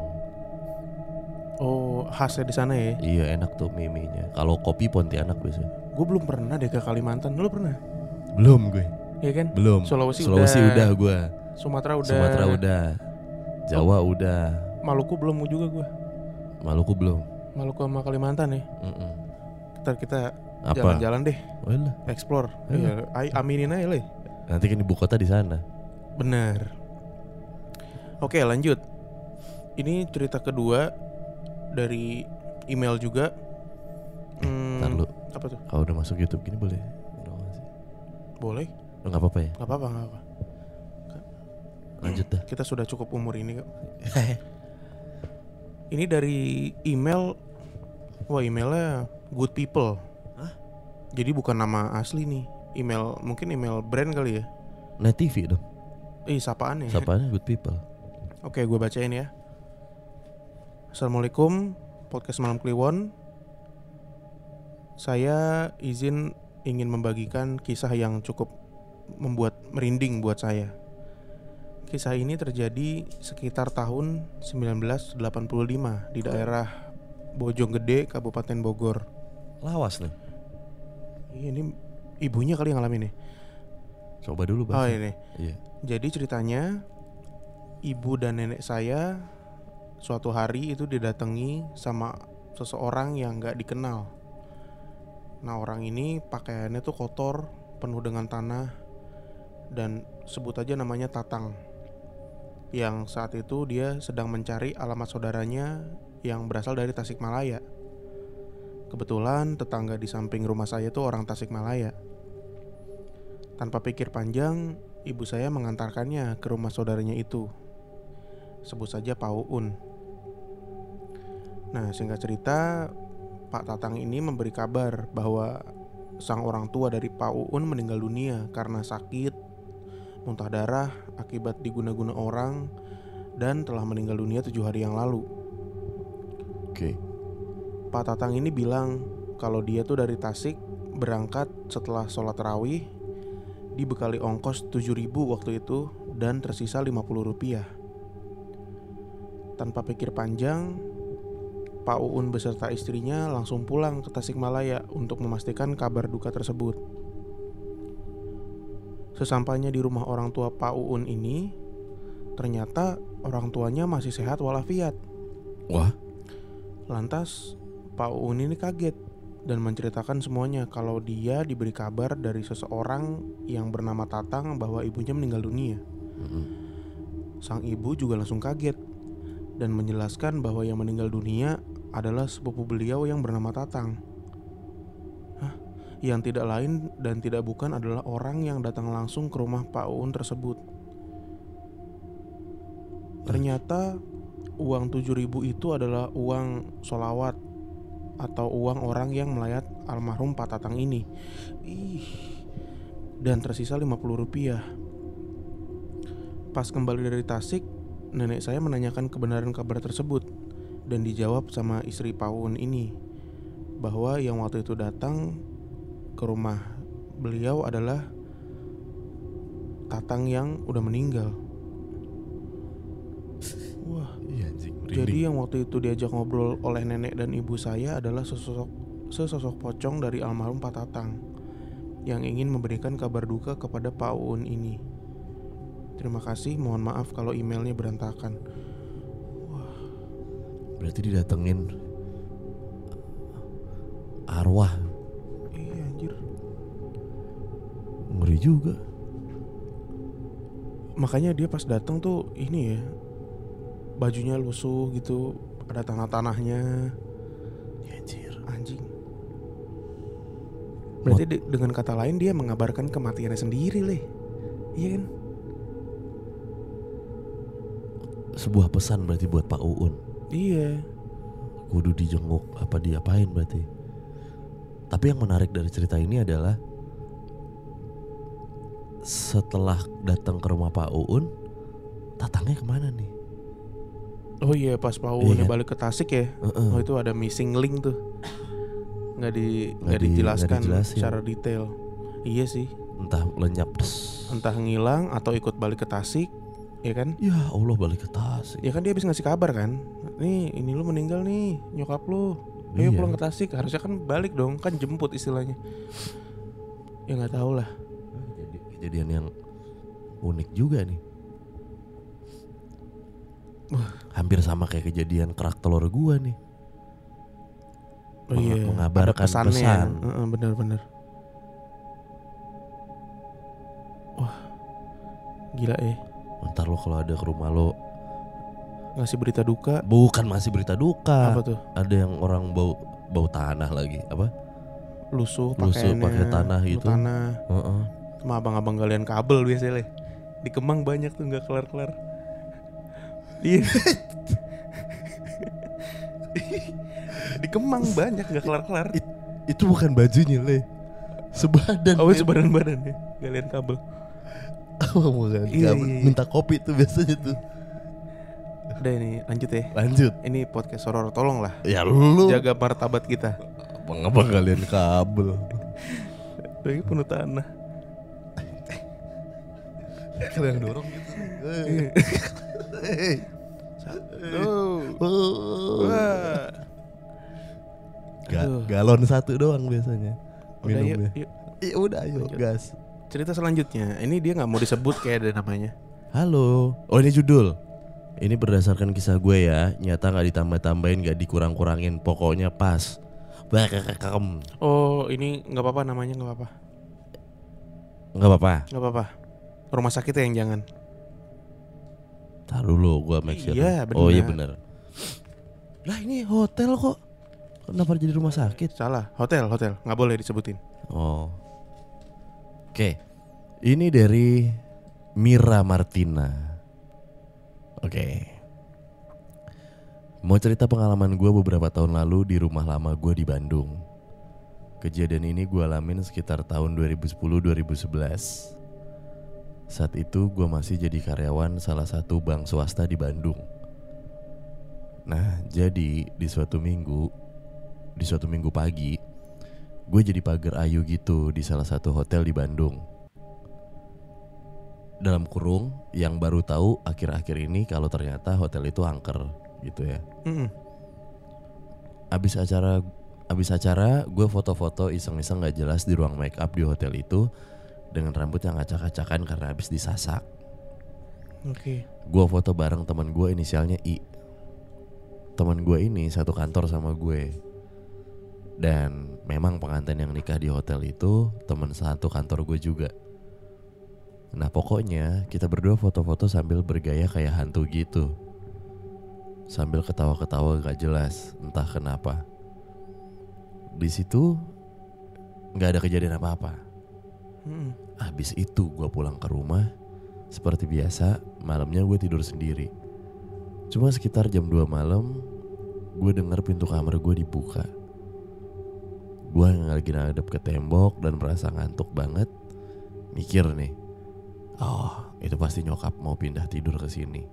Oh, 1.56 2.04
khasnya 2.12 2.44
di 2.44 2.52
sana 2.52 2.75
ya. 2.75 3.00
Iya 3.00 3.24
enak 3.40 3.56
tuh 3.56 3.72
mie-nya. 3.72 4.28
Kalau 4.36 4.60
kopi 4.60 4.92
Pontianak 4.92 5.40
biasanya. 5.40 5.72
Gue 5.96 6.04
belum 6.04 6.28
pernah 6.28 6.60
deh 6.60 6.68
ke 6.68 6.84
Kalimantan. 6.84 7.31
Lu 7.40 7.48
pernah? 7.48 7.72
Belum 8.36 8.68
gue. 8.75 8.84
Iya 9.24 9.31
kan? 9.31 9.48
Belum. 9.56 9.88
Sulawesi 9.88 10.28
Sulawesi 10.28 10.60
udah. 10.60 10.72
udah, 10.75 10.88
gue. 10.92 11.18
Sumatera 11.56 11.96
udah. 11.96 12.12
Sumatera 12.12 12.46
udah. 12.52 12.84
Jawa 13.72 13.98
udah. 14.04 14.64
Maluku 14.85 15.17
belum 15.17 15.41
juga 15.49 15.65
gue. 15.67 15.85
Maluku 16.61 16.93
belum. 16.93 17.19
Maluku 17.57 17.81
sama 17.81 17.99
Kalimantan 18.01 18.53
ya. 18.53 18.61
Mm-mm. 18.81 19.11
Ntar 19.81 19.95
kita 19.97 20.19
Apa? 20.61 20.73
jalan-jalan 20.73 21.25
deh, 21.25 21.37
Oh, 21.61 21.69
iya. 21.69 21.91
explore. 22.05 22.49
Iya, 22.69 23.05
ay- 23.13 23.33
aminin 23.33 23.69
aja, 23.69 23.85
Le. 23.87 24.01
Nanti 24.45 24.65
kan 24.65 24.77
ibu 24.77 24.93
kota 24.93 25.15
di 25.15 25.25
sana. 25.25 25.57
Bener. 26.15 26.69
Oke, 28.17 28.41
lanjut. 28.41 28.77
Ini 29.75 30.05
cerita 30.07 30.37
kedua 30.39 30.89
dari 31.69 32.23
email 32.65 32.97
juga. 32.97 33.33
Hmm, 34.39 34.79
Ntar 34.79 34.91
lu 34.91 35.05
Apa 35.33 35.45
tuh? 35.47 35.59
kalau 35.65 35.81
udah 35.83 35.95
masuk 35.97 36.15
YouTube 36.17 36.41
gini 36.41 36.55
boleh. 36.55 36.79
Boleh? 38.35 38.67
Oh, 39.01 39.09
nggak 39.09 39.21
apa-apa 39.21 39.39
ya. 39.41 39.51
Gak 39.53 39.67
apa-apa, 39.67 39.85
gak 39.87 40.05
apa. 40.07 40.19
Lanjut 42.01 42.25
dah. 42.27 42.41
Kita 42.43 42.61
sudah 42.61 42.83
cukup 42.83 43.09
umur 43.11 43.33
ini 43.33 43.57
kok. 43.57 43.67
ini 45.89 46.05
dari 46.09 46.71
email. 46.85 47.37
Wah, 48.25 48.41
emailnya 48.41 49.05
good 49.29 49.53
people. 49.53 50.01
Hah? 50.37 50.53
Jadi 51.13 51.29
bukan 51.35 51.57
nama 51.57 51.93
asli 51.97 52.25
nih. 52.25 52.45
Email 52.75 53.21
mungkin 53.21 53.53
email 53.53 53.85
brand 53.85 54.11
kali 54.11 54.41
ya. 54.41 54.43
Net 54.97 55.19
TV 55.19 55.51
dong. 55.51 55.61
Eh, 56.25 56.41
sapaan 56.41 56.81
ya? 56.81 56.89
Sapanya 56.89 57.29
good 57.29 57.45
people. 57.45 57.77
Oke, 58.41 58.65
gue 58.65 58.79
bacain 58.81 59.13
ya. 59.13 59.29
Assalamualaikum, 60.89 61.75
podcast 62.09 62.39
Malam 62.41 62.57
Kliwon. 62.57 63.11
Saya 64.95 65.69
izin 65.83 66.31
ingin 66.63 66.87
membagikan 66.87 67.59
kisah 67.59 67.91
yang 67.93 68.23
cukup 68.23 68.47
membuat 69.21 69.53
merinding 69.69 70.23
buat 70.23 70.41
saya. 70.41 70.71
Kisah 71.85 72.17
ini 72.17 72.33
terjadi 72.35 73.05
sekitar 73.21 73.69
tahun 73.69 74.25
1985 74.41 75.21
di 76.11 76.21
daerah 76.25 76.67
Bojonggede, 77.37 78.09
Kabupaten 78.09 78.57
Bogor. 78.59 79.05
Lawas 79.61 80.01
nih. 80.01 80.13
Iya, 81.35 81.49
Ini 81.51 81.61
ibunya 82.25 82.56
kali 82.56 82.71
yang 82.73 82.81
ngalamin 82.81 83.09
nih. 83.09 83.13
Coba 84.25 84.47
dulu 84.49 84.65
Oh 84.65 84.81
bang. 84.81 84.97
ini. 84.97 85.11
Iya. 85.37 85.56
Jadi 85.85 86.07
ceritanya 86.09 86.81
ibu 87.85 88.18
dan 88.18 88.42
nenek 88.42 88.65
saya 88.65 89.21
suatu 90.01 90.33
hari 90.33 90.73
itu 90.73 90.89
didatangi 90.89 91.61
sama 91.77 92.18
seseorang 92.57 93.19
yang 93.19 93.37
nggak 93.37 93.59
dikenal. 93.61 94.09
Nah 95.45 95.56
orang 95.61 95.85
ini 95.85 96.18
pakaiannya 96.23 96.81
tuh 96.81 96.95
kotor, 96.95 97.45
penuh 97.77 98.01
dengan 98.01 98.25
tanah 98.25 98.73
dan 99.69 100.01
sebut 100.25 100.57
aja 100.57 100.73
namanya 100.73 101.11
Tatang. 101.11 101.74
Yang 102.74 102.95
saat 103.14 103.36
itu 103.38 103.68
dia 103.69 104.00
sedang 104.02 104.31
mencari 104.31 104.74
alamat 104.74 105.07
saudaranya 105.10 105.86
yang 106.26 106.50
berasal 106.50 106.74
dari 106.74 106.90
Tasikmalaya. 106.90 107.62
Kebetulan 108.90 109.57
tetangga 109.57 109.98
di 109.98 110.10
samping 110.10 110.45
rumah 110.45 110.66
saya 110.66 110.90
tuh 110.90 111.06
orang 111.06 111.26
Tasikmalaya. 111.28 111.94
Tanpa 113.56 113.80
pikir 113.80 114.10
panjang, 114.10 114.76
ibu 115.06 115.24
saya 115.24 115.48
mengantarkannya 115.54 116.42
ke 116.42 116.48
rumah 116.50 116.74
saudaranya 116.74 117.14
itu. 117.14 117.48
Sebut 118.66 118.90
saja 118.90 119.14
Pak 119.14 119.31
Uun. 119.31 119.78
Nah, 121.72 121.94
singkat 121.94 122.24
cerita, 122.24 122.90
Pak 123.54 123.64
Tatang 123.69 123.95
ini 124.02 124.19
memberi 124.19 124.50
kabar 124.50 125.06
bahwa 125.14 125.62
sang 126.18 126.42
orang 126.42 126.72
tua 126.72 126.90
dari 126.90 127.12
Pak 127.12 127.31
Uun 127.31 127.68
meninggal 127.68 128.02
dunia 128.02 128.48
karena 128.52 128.81
sakit, 128.81 129.44
muntah 130.25 130.49
darah 130.49 130.89
akibat 131.15 131.61
diguna-guna 131.61 132.11
orang, 132.11 132.67
dan 133.37 133.63
telah 133.63 133.85
meninggal 133.85 134.19
dunia 134.19 134.41
tujuh 134.41 134.65
hari 134.65 134.81
yang 134.83 134.97
lalu. 134.97 135.23
Oke. 136.71 136.97
Pak 137.94 138.03
Tatang 138.11 138.35
ini 138.35 138.51
bilang 138.51 138.99
kalau 139.39 139.63
dia 139.63 139.87
tuh 139.87 140.03
dari 140.03 140.19
Tasik 140.19 140.59
berangkat 140.95 141.47
setelah 141.71 142.07
sholat 142.07 142.35
rawih 142.39 142.83
dibekali 143.75 144.19
ongkos 144.19 144.71
7000 144.71 145.11
waktu 145.11 145.59
itu 145.59 145.91
dan 146.15 146.39
tersisa 146.39 146.79
50 146.79 146.95
rupiah. 147.23 147.67
Tanpa 149.55 149.83
pikir 149.87 150.11
panjang, 150.11 150.75
Pak 151.83 151.99
Uun 152.01 152.31
beserta 152.31 152.71
istrinya 152.71 153.31
langsung 153.31 153.63
pulang 153.63 154.03
ke 154.03 154.11
Tasikmalaya 154.11 154.83
untuk 154.91 155.23
memastikan 155.23 155.75
kabar 155.79 156.07
duka 156.11 156.31
tersebut. 156.31 156.94
Sesampainya 159.16 159.72
di 159.72 159.80
rumah 159.80 160.04
orang 160.04 160.36
tua 160.36 160.52
Pak 160.52 160.76
Uun 160.76 161.07
ini, 161.07 161.52
ternyata 162.36 163.00
orang 163.24 163.50
tuanya 163.50 163.88
masih 163.88 164.12
sehat 164.12 164.44
walafiat. 164.44 164.94
Wah. 165.72 165.92
Lantas 166.86 167.56
Pak 167.95 168.12
Uun 168.12 168.44
ini 168.44 168.60
kaget 168.60 168.94
dan 169.45 169.62
menceritakan 169.62 170.19
semuanya 170.19 170.66
kalau 170.66 170.98
dia 171.00 171.45
diberi 171.45 171.72
kabar 171.72 172.18
dari 172.18 172.42
seseorang 172.42 173.22
yang 173.45 173.69
bernama 173.69 174.10
Tatang 174.10 174.57
bahwa 174.57 174.81
ibunya 174.81 175.14
meninggal 175.14 175.45
dunia. 175.45 175.78
Sang 177.40 177.62
ibu 177.62 177.94
juga 177.94 178.18
langsung 178.18 178.42
kaget 178.42 178.76
dan 179.56 179.72
menjelaskan 179.72 180.44
bahwa 180.44 180.66
yang 180.66 180.81
meninggal 180.81 181.07
dunia 181.07 181.62
adalah 181.95 182.28
sepupu 182.28 182.68
beliau 182.68 183.07
yang 183.07 183.24
bernama 183.24 183.54
Tatang. 183.56 183.95
Yang 186.04 186.31
tidak 186.31 186.45
lain 186.47 186.92
dan 186.99 187.23
tidak 187.23 187.45
bukan 187.45 187.75
adalah 187.75 188.04
orang 188.04 188.44
yang 188.44 188.59
datang 188.59 188.92
langsung 188.92 189.31
ke 189.31 189.37
rumah 189.40 189.64
Pak 189.68 189.87
Uun 189.87 190.11
tersebut. 190.11 190.57
Ternyata 193.25 193.97
uang 194.56 194.83
7000 194.92 195.28
itu 195.44 195.68
adalah 195.75 196.07
uang 196.14 196.80
solawat 196.85 197.35
atau 198.16 198.47
uang 198.47 198.80
orang 198.80 199.11
yang 199.11 199.35
melayat 199.35 199.68
almarhum 199.92 200.37
Pak 200.37 200.56
Tatang 200.56 200.80
ini. 200.80 201.04
Ih. 201.68 202.07
Dan 203.19 203.42
tersisa 203.44 203.75
50 203.75 203.92
rupiah. 204.16 204.61
Pas 206.56 206.68
kembali 206.71 207.11
dari 207.11 207.23
Tasik, 207.28 207.64
nenek 208.16 208.40
saya 208.40 208.64
menanyakan 208.64 209.11
kebenaran 209.11 209.52
kabar 209.52 209.83
tersebut 209.83 210.23
dan 210.87 211.04
dijawab 211.04 211.52
sama 211.52 211.83
istri 211.83 212.16
Paun 212.16 212.56
ini 212.56 212.95
bahwa 213.75 214.16
yang 214.23 214.40
waktu 214.40 214.64
itu 214.64 214.71
datang 214.78 215.35
ke 216.16 216.24
rumah 216.26 216.60
beliau 217.19 217.68
adalah 217.68 218.12
Tatang 219.86 220.26
yang 220.26 220.66
udah 220.66 220.81
meninggal. 220.81 221.30
Wah, 223.86 224.18
Iya 224.18 224.50
anjing. 224.50 224.74
jadi 224.90 225.30
yang 225.30 225.38
waktu 225.38 225.69
itu 225.69 225.78
diajak 225.78 226.10
ngobrol 226.10 226.57
oleh 226.66 226.81
nenek 226.81 227.14
dan 227.14 227.38
ibu 227.38 227.54
saya 227.54 228.02
adalah 228.02 228.26
sesosok 228.26 228.66
sesosok 229.14 229.62
pocong 229.62 230.02
dari 230.02 230.26
almarhum 230.26 230.57
Pak 230.57 230.74
Tatang 230.74 231.22
yang 232.02 232.26
ingin 232.26 232.50
memberikan 232.50 232.98
kabar 232.98 233.30
duka 233.30 233.62
kepada 233.62 233.94
Pak 233.94 234.14
Uun 234.18 234.50
ini. 234.50 234.81
Terima 236.02 236.18
kasih, 236.18 236.57
mohon 236.57 236.81
maaf 236.81 237.14
kalau 237.14 237.31
emailnya 237.31 237.78
berantakan. 237.78 238.42
berarti 240.76 241.02
didatengin 241.02 241.72
arwah 244.30 244.69
ngeri 248.35 248.44
juga. 248.44 248.75
Makanya 250.99 251.31
dia 251.31 251.47
pas 251.47 251.63
datang 251.63 252.04
tuh 252.04 252.31
ini 252.35 252.75
ya 252.75 252.80
bajunya 253.95 254.35
lusuh 254.35 254.92
gitu, 254.92 255.35
ada 255.71 255.83
tanah-tanahnya. 255.83 256.92
Anjir. 257.95 258.33
Anjing. 258.51 258.83
Berarti 261.07 261.23
de- 261.23 261.45
dengan 261.47 261.71
kata 261.71 261.95
lain 261.95 262.19
dia 262.19 262.35
mengabarkan 262.35 262.92
kematiannya 262.92 263.39
sendiri, 263.39 263.80
leh. 263.80 264.04
Iya 264.75 264.99
kan? 264.99 265.04
Sebuah 268.35 268.68
pesan 268.68 269.07
berarti 269.07 269.31
buat 269.31 269.47
Pak 269.47 269.63
Uun. 269.63 269.95
Iya. 270.27 270.83
Kudu 271.71 271.95
dijenguk 271.95 272.44
apa 272.59 272.83
diapain 272.83 273.31
berarti. 273.31 273.63
Tapi 274.92 275.06
yang 275.07 275.23
menarik 275.23 275.56
dari 275.56 275.71
cerita 275.71 275.95
ini 275.95 276.19
adalah 276.19 276.59
setelah 279.06 279.78
datang 280.02 280.42
ke 280.42 280.50
rumah 280.50 280.68
Pak 280.68 280.90
Uun, 280.90 281.30
tatangnya 282.18 282.57
ke 282.57 282.66
mana 282.66 282.90
nih? 282.90 283.09
Oh 284.42 284.52
iya 284.52 284.76
pas 284.76 284.94
Pak 284.94 285.07
Iya 285.07 285.21
Uun 285.21 285.38
kan? 285.38 285.47
balik 285.47 285.68
ke 285.69 285.78
Tasik 285.78 286.09
ya. 286.09 286.26
Heeh. 286.33 286.68
Oh 286.68 286.81
itu 286.81 286.97
ada 286.97 287.14
missing 287.14 287.54
link 287.54 287.80
tuh. 287.80 287.94
Nggak 289.16 289.31
di 289.31 289.45
Nggak 289.71 289.80
nggak 289.80 289.95
di- 289.95 290.06
dijelaskan 290.09 290.59
dijelasin. 290.59 290.92
secara 290.92 291.18
detail. 291.21 291.64
Iya 292.26 292.45
sih. 292.45 292.68
Entah 292.97 293.24
lenyap. 293.31 293.69
des. 293.78 293.92
Entah 294.28 294.52
ngilang 294.52 295.14
atau 295.14 295.31
ikut 295.31 295.54
balik 295.54 295.80
ke 295.80 295.88
Tasik, 295.88 296.28
ya 296.81 296.92
kan? 296.92 297.14
Ya 297.16 297.38
Allah 297.47 297.78
balik 297.78 298.02
ke 298.02 298.09
Tasik. 298.09 298.59
Ya 298.59 298.74
kan 298.74 298.81
dia 298.81 298.92
habis 298.92 299.06
ngasih 299.06 299.21
kabar 299.21 299.54
kan. 299.54 299.78
Nih 300.18 300.50
ini 300.52 300.74
lu 300.74 300.81
meninggal 300.81 301.21
nih 301.21 301.62
nyokap 301.71 302.02
lu. 302.06 302.35
Ayo 302.74 302.90
Iya. 302.90 302.97
pulang 302.97 303.14
ke 303.14 303.21
Tasik. 303.21 303.54
Harusnya 303.54 303.80
kan 303.80 304.02
balik 304.02 304.33
dong, 304.33 304.57
kan 304.57 304.74
jemput 304.74 305.14
istilahnya. 305.14 305.56
Ya 307.06 307.16
nggak 307.16 307.31
tahu 307.31 307.56
lah. 307.56 307.69
Jadi 308.85 309.01
kejadian 309.01 309.09
yang 309.09 309.27
unik 310.21 310.49
juga 310.54 310.85
nih. 310.85 311.01
Hampir 314.13 314.45
sama 314.45 314.69
kayak 314.69 314.94
kejadian 314.94 315.33
kerak 315.33 315.57
telur 315.57 315.81
gua 315.89 316.21
nih. 316.21 316.37
Oh 318.30 318.37
Meng- 318.37 318.45
iya. 318.45 318.61
mengabarkan 318.61 319.25
ada 319.25 319.25
pesannya. 319.25 319.49
pesan. 319.49 319.87
Heeh, 320.06 320.25
bener-bener. 320.30 320.81
Wah, 324.21 324.37
gila 325.57 325.77
eh. 325.81 325.97
Ntar 326.54 326.69
lo 326.69 326.77
kalau 326.77 327.01
ada 327.01 327.18
ke 327.18 327.25
rumah 327.25 327.49
lo 327.49 327.73
Ngasih 329.01 329.18
berita 329.18 329.42
duka. 329.42 329.81
bukan 329.81 330.30
masih 330.30 330.54
berita 330.54 330.77
duka. 330.77 331.33
Apa 331.33 331.42
tuh? 331.42 331.57
Ada 331.73 332.06
yang 332.06 332.21
orang 332.21 332.54
bau 332.54 332.77
bau 333.09 333.25
tanah 333.25 333.68
lagi. 333.73 333.97
Apa? 334.13 334.30
Lusuh, 335.09 335.57
Lusuh 335.57 335.89
pakai 335.97 336.30
tanah 336.30 336.61
gitu. 336.61 336.85
Tanah. 336.85 337.33
Heeh. 337.49 338.05
Sama 338.25 338.41
abang-abang 338.41 338.73
galian 338.73 339.05
kabel 339.05 339.45
biasanya 339.45 339.85
leh. 339.85 339.87
Di 340.41 340.49
Kemang 340.49 340.81
banyak 340.81 341.13
tuh 341.13 341.29
nggak 341.29 341.45
kelar-kelar. 341.45 341.94
Iya. 343.45 343.61
Di 347.45 347.47
Kemang 347.53 347.85
banyak 347.94 348.25
nggak 348.25 348.41
kelar-kelar. 348.41 348.89
Itu 349.45 349.69
bukan 349.69 349.94
bajunya 349.94 350.41
le. 350.41 350.65
Sebadan. 351.37 352.01
Oh, 352.01 352.09
itu 352.09 352.25
badan-badan 352.25 352.81
ya, 352.81 352.97
galian 353.21 353.45
kabel. 353.45 353.77
Oh, 354.97 355.21
bukan. 355.21 355.45
Iya, 355.45 355.77
Kabel. 355.77 355.85
iya, 355.85 355.94
iya. 355.94 356.01
Minta 356.01 356.25
kopi 356.25 356.57
tuh 356.57 356.73
biasanya 356.73 357.21
tuh. 357.21 357.37
Udah 358.81 358.89
ini 359.05 359.21
lanjut 359.21 359.49
ya. 359.53 359.69
Lanjut. 359.69 360.13
Ini 360.25 360.49
podcast 360.49 360.89
horor 360.89 361.13
tolong 361.13 361.45
lah. 361.45 361.53
Ya 361.61 361.85
lu. 361.85 362.25
Jaga 362.33 362.57
martabat 362.57 363.05
kita. 363.05 363.37
Abang-abang 363.85 364.33
kalian 364.33 364.65
kabel. 364.65 365.37
Lagi 366.65 366.81
penuh 366.81 367.05
tanah. 367.05 367.55
Kalian 370.16 370.57
dorong 370.60 370.88
gitu. 370.88 371.12
Wah. 375.81 376.50
Ga- 378.26 378.66
galon 378.66 379.06
satu 379.06 379.38
doang 379.38 379.69
biasanya 379.69 380.18
Udah 380.66 380.81
yuk, 380.81 380.98
minumnya. 380.98 381.10
yuk. 381.14 381.30
Iya 381.62 381.76
udah 381.78 382.00
ayo 382.04 382.19
Lanjut. 382.26 382.38
gas. 382.38 382.64
Cerita 383.07 383.31
selanjutnya. 383.31 384.02
Ini 384.02 384.16
dia 384.18 384.34
nggak 384.34 384.50
mau 384.50 384.57
disebut 384.57 384.98
kayak 385.00 385.18
ada 385.22 385.31
namanya. 385.40 385.72
Halo. 386.10 386.74
Oh 386.90 386.98
ini 386.98 387.14
judul. 387.14 387.54
Ini 388.18 388.34
berdasarkan 388.34 388.92
kisah 388.92 389.19
gue 389.19 389.45
ya. 389.45 389.76
Nyata 389.78 390.10
nggak 390.10 390.28
ditambah-tambahin, 390.34 391.04
nggak 391.04 391.18
dikurang-kurangin. 391.18 392.00
Pokoknya 392.00 392.50
pas. 392.50 392.98
Bakem. 393.45 394.42
Oh, 394.57 395.06
ini 395.06 395.45
nggak 395.45 395.62
apa-apa 395.62 395.81
namanya 395.86 396.18
nggak 396.18 396.28
apa-apa. 396.28 396.48
Nggak 398.16 398.30
apa-apa. 398.31 398.54
Nggak 398.68 398.81
apa-apa. 398.81 399.06
Rumah 399.69 399.92
sakitnya 399.92 400.24
yang 400.26 400.36
jangan. 400.36 400.60
Taruh 402.45 402.78
dulu 402.78 403.14
gue 403.14 403.18
make 403.26 403.42
sure. 403.42 403.57
Iya, 403.57 403.90
Oh 403.98 404.14
iya 404.14 404.22
benar. 404.22 404.54
bener. 404.54 404.64
Lah 405.86 405.98
ini 406.02 406.22
hotel 406.26 406.78
kok. 406.78 406.98
Kenapa 407.66 407.98
jadi 407.98 408.14
rumah 408.14 408.30
sakit? 408.30 408.78
Salah. 408.78 409.10
Hotel, 409.18 409.50
hotel. 409.50 409.74
Nggak 409.81 409.98
boleh 409.98 410.16
disebutin. 410.22 410.57
Oh. 410.94 411.34
Oke. 412.69 413.02
Ini 413.66 413.90
dari 413.90 414.45
Mira 415.18 415.66
Martina. 415.66 416.30
Oke. 417.81 418.30
Mau 420.26 420.38
cerita 420.42 420.66
pengalaman 420.66 421.14
gue 421.14 421.31
beberapa 421.42 421.69
tahun 421.69 421.94
lalu 421.98 422.34
di 422.34 422.38
rumah 422.42 422.66
lama 422.66 422.94
gue 422.94 423.14
di 423.14 423.26
Bandung. 423.26 423.78
Kejadian 424.81 425.26
ini 425.26 425.45
gue 425.45 425.62
alamin 425.62 426.02
sekitar 426.02 426.45
tahun 426.45 426.78
2010-2011. 426.78 428.55
Saat 429.66 429.98
itu 429.98 430.30
gue 430.30 430.45
masih 430.45 430.78
jadi 430.78 431.02
karyawan 431.02 431.57
salah 431.57 431.90
satu 431.90 432.22
bank 432.22 432.45
swasta 432.45 432.86
di 432.86 432.94
Bandung. 432.94 433.38
Nah, 435.06 435.42
jadi 435.50 436.06
di 436.06 436.28
suatu 436.30 436.57
minggu, 436.57 437.10
di 437.94 438.06
suatu 438.06 438.26
minggu 438.26 438.50
pagi, 438.50 438.98
gue 439.86 440.02
jadi 440.02 440.22
pagar 440.22 440.66
ayu 440.66 440.81
gitu 440.86 441.30
di 441.30 441.45
salah 441.45 441.66
satu 441.66 441.94
hotel 441.94 442.26
di 442.26 442.34
Bandung. 442.34 442.81
Dalam 444.98 445.30
kurung, 445.30 445.74
yang 445.94 446.18
baru 446.18 446.42
tahu 446.42 446.81
akhir-akhir 446.86 447.38
ini 447.38 447.69
kalau 447.69 447.86
ternyata 447.92 448.34
hotel 448.34 448.66
itu 448.69 448.81
angker 448.81 449.30
gitu 449.62 449.81
ya. 449.86 450.00
Mm-mm. 450.26 450.50
Abis 452.10 452.38
acara, 452.38 452.81
abis 453.30 453.50
acara, 453.50 454.06
gue 454.06 454.28
foto-foto 454.30 454.94
iseng-iseng 454.94 455.42
gak 455.42 455.57
jelas 455.57 455.86
di 455.86 455.94
ruang 455.98 456.18
make 456.18 456.38
up 456.38 456.54
di 456.54 456.64
hotel 456.66 456.95
itu 456.98 457.30
dengan 457.95 458.11
rambut 458.11 458.44
yang 458.44 458.59
acak-acakan 458.59 459.23
karena 459.23 459.56
habis 459.56 459.71
disasak. 459.71 460.19
Oke. 461.47 461.87
Gue 462.11 462.25
foto 462.28 462.52
bareng 462.52 462.83
teman 462.83 463.16
gue 463.16 463.31
inisialnya 463.31 463.80
I. 463.87 464.04
Teman 465.40 465.64
gue 465.64 465.87
ini 465.87 466.11
satu 466.11 466.35
kantor 466.35 466.68
sama 466.68 466.92
gue. 466.92 467.31
Dan 468.59 469.19
memang 469.23 469.59
pengantin 469.59 469.99
yang 469.99 470.11
nikah 470.11 470.40
di 470.40 470.52
hotel 470.52 470.83
itu 470.83 471.31
teman 471.47 471.71
satu 471.71 472.11
kantor 472.11 472.44
gue 472.44 472.59
juga. 472.59 472.90
Nah 474.35 474.52
pokoknya 474.52 475.31
kita 475.31 475.47
berdua 475.47 475.80
foto-foto 475.80 476.28
sambil 476.28 476.59
bergaya 476.59 477.07
kayak 477.07 477.40
hantu 477.40 477.64
gitu 477.71 478.11
Sambil 479.47 479.80
ketawa-ketawa 479.80 480.59
gak 480.59 480.75
jelas 480.75 481.31
entah 481.40 481.64
kenapa 481.64 482.28
Di 483.80 483.87
situ 483.87 484.35
nggak 485.56 485.71
ada 485.71 485.80
kejadian 485.80 486.19
apa-apa 486.19 486.52
Mm-mm. 487.47 487.84
Habis 487.99 488.35
itu 488.35 488.71
gue 488.71 488.87
pulang 488.92 489.19
ke 489.19 489.28
rumah. 489.31 489.68
Seperti 490.31 490.68
biasa 490.68 491.21
malamnya 491.45 491.85
gue 491.85 491.97
tidur 492.02 492.19
sendiri. 492.19 492.68
Cuma 493.71 493.90
sekitar 493.90 494.30
jam 494.30 494.45
2 494.45 494.66
malam 494.68 495.21
Gue 495.95 496.11
denger 496.11 496.44
pintu 496.44 496.68
kamar 496.68 496.99
gue 496.99 497.23
dibuka. 497.23 497.64
Gue 499.31 499.47
yang 499.47 499.71
lagi 499.71 499.95
ngadep 499.95 500.28
ke 500.28 500.40
tembok 500.44 500.99
dan 500.99 501.16
merasa 501.16 501.47
ngantuk 501.47 501.87
banget. 501.95 502.28
Mikir 503.16 503.47
nih 503.56 503.71
Oh 504.59 505.11
itu 505.19 505.35
pasti 505.40 505.64
nyokap 505.64 505.95
mau 505.99 506.16
pindah 506.16 506.47
tidur 506.52 506.75
ke 506.80 506.87
sini. 506.87 507.23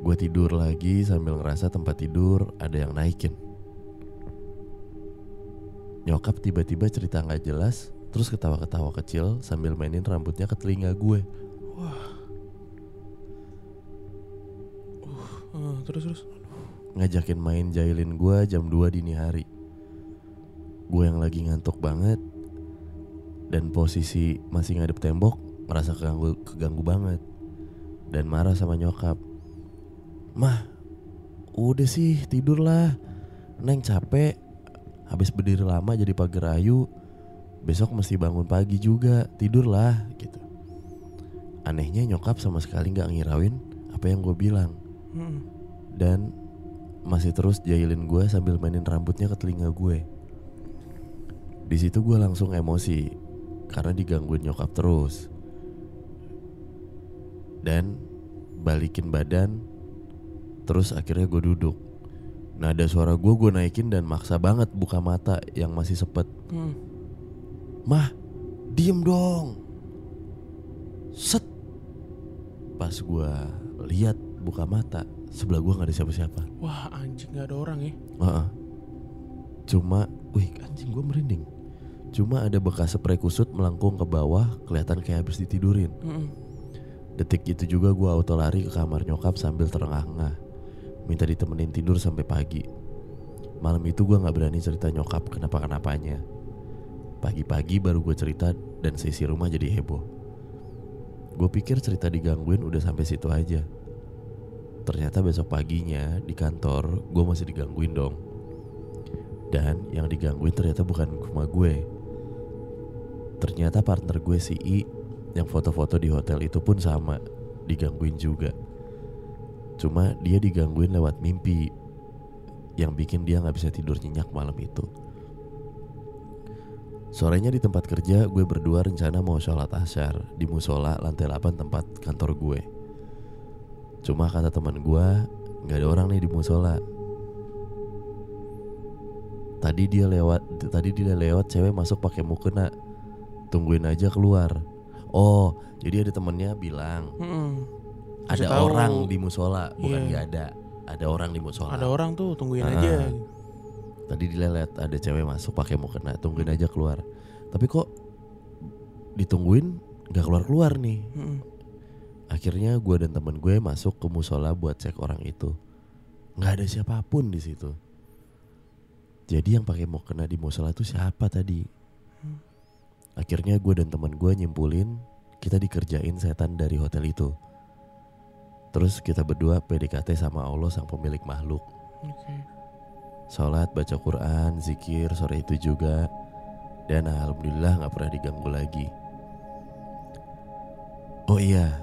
Gue 0.00 0.16
tidur 0.16 0.52
lagi 0.56 1.04
sambil 1.04 1.36
ngerasa 1.40 1.68
tempat 1.68 2.00
tidur 2.00 2.56
ada 2.56 2.76
yang 2.76 2.92
naikin. 2.96 3.36
Nyokap 6.08 6.40
tiba-tiba 6.40 6.88
cerita 6.88 7.20
nggak 7.20 7.44
jelas 7.44 7.92
Terus 8.10 8.26
ketawa-ketawa 8.30 8.90
kecil 8.94 9.38
sambil 9.40 9.78
mainin 9.78 10.02
rambutnya 10.02 10.50
ke 10.50 10.58
telinga 10.58 10.90
gue 10.94 11.22
Eh, 15.50 15.78
terus 15.82 16.06
terus. 16.06 16.22
ngajakin 16.94 17.38
main 17.38 17.66
jailin 17.74 18.14
gue 18.14 18.36
jam 18.46 18.70
2 18.70 18.94
dini 18.94 19.14
hari. 19.18 19.46
Gue 20.90 21.06
yang 21.06 21.18
lagi 21.18 21.42
ngantuk 21.46 21.78
banget 21.78 22.18
dan 23.50 23.70
posisi 23.74 24.38
masih 24.50 24.78
ngadep 24.78 24.98
tembok 25.02 25.38
merasa 25.66 25.94
keganggu, 25.94 26.38
keganggu 26.46 26.82
banget 26.82 27.20
dan 28.10 28.26
marah 28.26 28.54
sama 28.54 28.78
nyokap. 28.78 29.18
Mah, 30.34 30.66
udah 31.54 31.86
sih 31.86 32.26
tidurlah. 32.26 32.94
Neng 33.60 33.82
capek, 33.82 34.38
habis 35.10 35.34
berdiri 35.34 35.62
lama 35.66 35.98
jadi 35.98 36.14
pagar 36.14 36.58
ayu. 36.58 36.86
Besok 37.60 37.92
mesti 37.92 38.16
bangun 38.16 38.48
pagi 38.48 38.80
juga, 38.80 39.28
tidurlah 39.36 40.08
gitu. 40.16 40.40
Anehnya 41.68 42.08
nyokap 42.08 42.40
sama 42.40 42.58
sekali 42.58 42.90
nggak 42.90 43.12
ngirauin 43.12 43.54
apa 43.92 44.08
yang 44.08 44.24
gue 44.24 44.32
bilang 44.32 44.72
Mm-mm. 45.12 45.44
dan 45.92 46.32
masih 47.04 47.36
terus 47.36 47.60
jailin 47.60 48.08
gue 48.08 48.24
sambil 48.32 48.56
mainin 48.56 48.84
rambutnya 48.84 49.28
ke 49.28 49.36
telinga 49.36 49.68
gue. 49.68 50.04
Di 51.68 51.76
situ 51.78 52.00
gue 52.02 52.16
langsung 52.16 52.56
emosi 52.56 53.12
karena 53.70 53.92
digangguin 53.94 54.42
nyokap 54.50 54.72
terus. 54.74 55.30
Dan 57.60 58.00
balikin 58.64 59.12
badan, 59.12 59.60
terus 60.64 60.96
akhirnya 60.96 61.28
gue 61.28 61.44
duduk. 61.44 61.76
Nada 62.60 62.84
suara 62.88 63.16
gue 63.16 63.32
gue 63.36 63.50
naikin 63.52 63.88
dan 63.88 64.04
maksa 64.04 64.36
banget 64.36 64.68
buka 64.72 65.00
mata 65.00 65.40
yang 65.52 65.72
masih 65.72 65.96
sepet. 65.96 66.26
Mm. 66.50 66.89
Mah, 67.84 68.12
diem 68.74 69.00
dong. 69.00 69.60
Set. 71.14 71.44
Pas 72.80 72.92
gue 72.96 73.32
lihat 73.92 74.16
buka 74.40 74.64
mata, 74.64 75.04
sebelah 75.28 75.60
gue 75.60 75.72
nggak 75.76 75.88
ada 75.88 75.96
siapa-siapa. 75.96 76.42
Wah 76.60 76.88
anjing 76.96 77.32
gak 77.36 77.52
ada 77.52 77.56
orang 77.56 77.78
ya. 77.84 77.92
Heeh. 78.24 78.46
Cuma, 79.68 80.08
wih 80.32 80.48
anjing 80.64 80.88
gue 80.90 81.04
merinding. 81.04 81.44
Cuma 82.10 82.42
ada 82.42 82.58
bekas 82.58 82.98
spray 82.98 83.20
kusut 83.20 83.52
melengkung 83.54 83.94
ke 83.94 84.02
bawah, 84.02 84.58
kelihatan 84.66 84.98
kayak 84.98 85.22
habis 85.22 85.38
ditidurin. 85.38 85.92
Mm-mm. 86.02 86.26
Detik 87.14 87.46
itu 87.46 87.78
juga 87.78 87.92
gue 87.92 88.08
auto 88.08 88.34
lari 88.34 88.64
ke 88.66 88.72
kamar 88.72 89.04
nyokap 89.06 89.36
sambil 89.36 89.68
terengah-engah. 89.68 90.34
Minta 91.06 91.28
ditemenin 91.28 91.70
tidur 91.70 92.00
sampai 92.00 92.24
pagi. 92.24 92.64
Malam 93.60 93.84
itu 93.84 94.08
gue 94.08 94.16
nggak 94.16 94.34
berani 94.34 94.58
cerita 94.58 94.88
nyokap 94.88 95.28
kenapa-kenapanya. 95.28 96.39
Pagi-pagi 97.20 97.76
baru 97.84 98.00
gue 98.00 98.16
cerita 98.16 98.56
dan 98.80 98.96
sisi 98.96 99.28
rumah 99.28 99.52
jadi 99.52 99.68
heboh. 99.76 100.00
Gue 101.36 101.48
pikir 101.52 101.76
cerita 101.84 102.08
digangguin 102.08 102.64
udah 102.64 102.80
sampai 102.80 103.04
situ 103.04 103.28
aja. 103.28 103.60
Ternyata 104.88 105.20
besok 105.20 105.52
paginya 105.52 106.16
di 106.24 106.32
kantor 106.32 107.04
gue 107.12 107.24
masih 107.24 107.44
digangguin 107.44 107.92
dong. 107.92 108.16
Dan 109.52 109.92
yang 109.92 110.08
digangguin 110.08 110.56
ternyata 110.56 110.80
bukan 110.80 111.20
cuma 111.20 111.44
gue. 111.44 111.84
Ternyata 113.36 113.84
partner 113.84 114.16
gue 114.16 114.38
si 114.40 114.56
I 114.56 114.84
yang 115.36 115.44
foto-foto 115.44 116.00
di 116.00 116.08
hotel 116.08 116.40
itu 116.40 116.58
pun 116.64 116.80
sama, 116.80 117.20
digangguin 117.68 118.16
juga. 118.16 118.50
Cuma 119.76 120.16
dia 120.24 120.40
digangguin 120.40 120.92
lewat 120.92 121.20
mimpi 121.20 121.68
yang 122.80 122.96
bikin 122.96 123.28
dia 123.28 123.40
nggak 123.44 123.56
bisa 123.56 123.68
tidur 123.68 124.00
nyenyak 124.00 124.28
malam 124.32 124.56
itu. 124.56 124.84
Sorenya 127.10 127.50
di 127.50 127.58
tempat 127.58 127.84
kerja 127.84 128.24
gue 128.24 128.44
berdua 128.44 128.86
rencana 128.86 129.18
mau 129.18 129.36
sholat 129.36 129.66
asyar 129.72 130.30
di 130.32 130.46
musola 130.46 130.94
lantai 130.96 131.26
8 131.26 131.58
tempat 131.58 131.84
kantor 131.98 132.30
gue. 132.32 132.60
Cuma 134.00 134.30
kata 134.30 134.48
teman 134.48 134.78
gue 134.78 135.06
nggak 135.60 135.76
ada 135.76 135.86
orang 135.86 136.06
nih 136.08 136.22
di 136.22 136.30
musola. 136.30 136.78
Tadi 139.60 139.84
dia 139.86 140.08
lewat, 140.08 140.40
tadi 140.72 140.88
dia 140.88 141.12
lewat 141.12 141.50
cewek 141.50 141.68
masuk 141.70 142.00
pakai 142.00 142.24
mukena. 142.24 142.72
Tungguin 143.50 143.84
aja 143.84 144.08
keluar. 144.08 144.62
Oh, 145.10 145.52
jadi 145.82 146.06
ada 146.06 146.14
temennya 146.14 146.54
bilang 146.54 147.10
Mm-mm. 147.18 147.66
ada 148.24 148.38
Kasih 148.38 148.46
tahu. 148.46 148.64
orang 148.70 148.92
di 149.04 149.16
musola, 149.18 149.74
bukan 149.74 150.00
Iya. 150.00 150.06
nggak 150.06 150.22
ada. 150.30 150.46
Ada 150.86 151.04
orang 151.06 151.30
di 151.30 151.40
musola. 151.42 151.74
Ada 151.74 151.86
orang 151.86 152.14
tuh 152.14 152.38
tungguin 152.38 152.62
Ah. 152.62 152.72
aja. 152.72 152.94
Tadi 154.10 154.26
dilihat 154.26 154.74
ada 154.74 154.96
cewek 154.98 155.22
masuk 155.22 155.54
pakai 155.54 155.78
mukena, 155.78 156.18
tungguin 156.18 156.50
aja 156.50 156.66
keluar. 156.66 156.98
Tapi 157.54 157.70
kok 157.70 157.86
ditungguin 159.14 159.78
nggak 160.10 160.24
keluar 160.26 160.42
keluar 160.42 160.72
nih. 160.74 160.98
Mm-mm. 161.14 161.38
Akhirnya 162.26 162.74
gue 162.74 162.96
dan 163.06 163.14
temen 163.14 163.38
gue 163.38 163.62
masuk 163.62 164.02
ke 164.02 164.06
musola 164.10 164.50
buat 164.50 164.74
cek 164.82 164.98
orang 164.98 165.22
itu. 165.22 165.54
Nggak 166.34 166.52
ada 166.58 166.66
siapa 166.66 166.98
pun 167.06 167.30
di 167.30 167.38
situ. 167.38 167.70
Jadi 169.30 169.54
yang 169.54 169.62
pakai 169.62 169.86
mukena 169.86 170.26
di 170.26 170.34
musola 170.34 170.74
itu 170.74 170.82
siapa 170.82 171.30
tadi? 171.30 171.62
Akhirnya 173.14 173.62
gue 173.62 173.78
dan 173.78 173.94
temen 173.94 174.18
gue 174.18 174.32
nyimpulin 174.34 174.98
kita 175.38 175.62
dikerjain 175.62 176.18
setan 176.18 176.58
dari 176.58 176.74
hotel 176.82 177.06
itu. 177.06 177.30
Terus 178.74 178.98
kita 178.98 179.22
berdua 179.22 179.62
PDKT 179.62 180.18
sama 180.18 180.46
Allah 180.46 180.70
sang 180.70 180.90
pemilik 180.90 181.22
makhluk. 181.22 181.62
Oke. 182.02 182.59
Sholat, 183.30 183.70
baca 183.70 183.94
Quran, 183.94 184.58
zikir 184.58 185.14
sore 185.14 185.38
itu 185.46 185.54
juga. 185.54 186.10
Dan 186.90 187.06
Alhamdulillah 187.06 187.78
gak 187.78 187.94
pernah 187.94 188.10
diganggu 188.10 188.50
lagi. 188.50 188.86
Oh 191.30 191.38
iya 191.38 191.78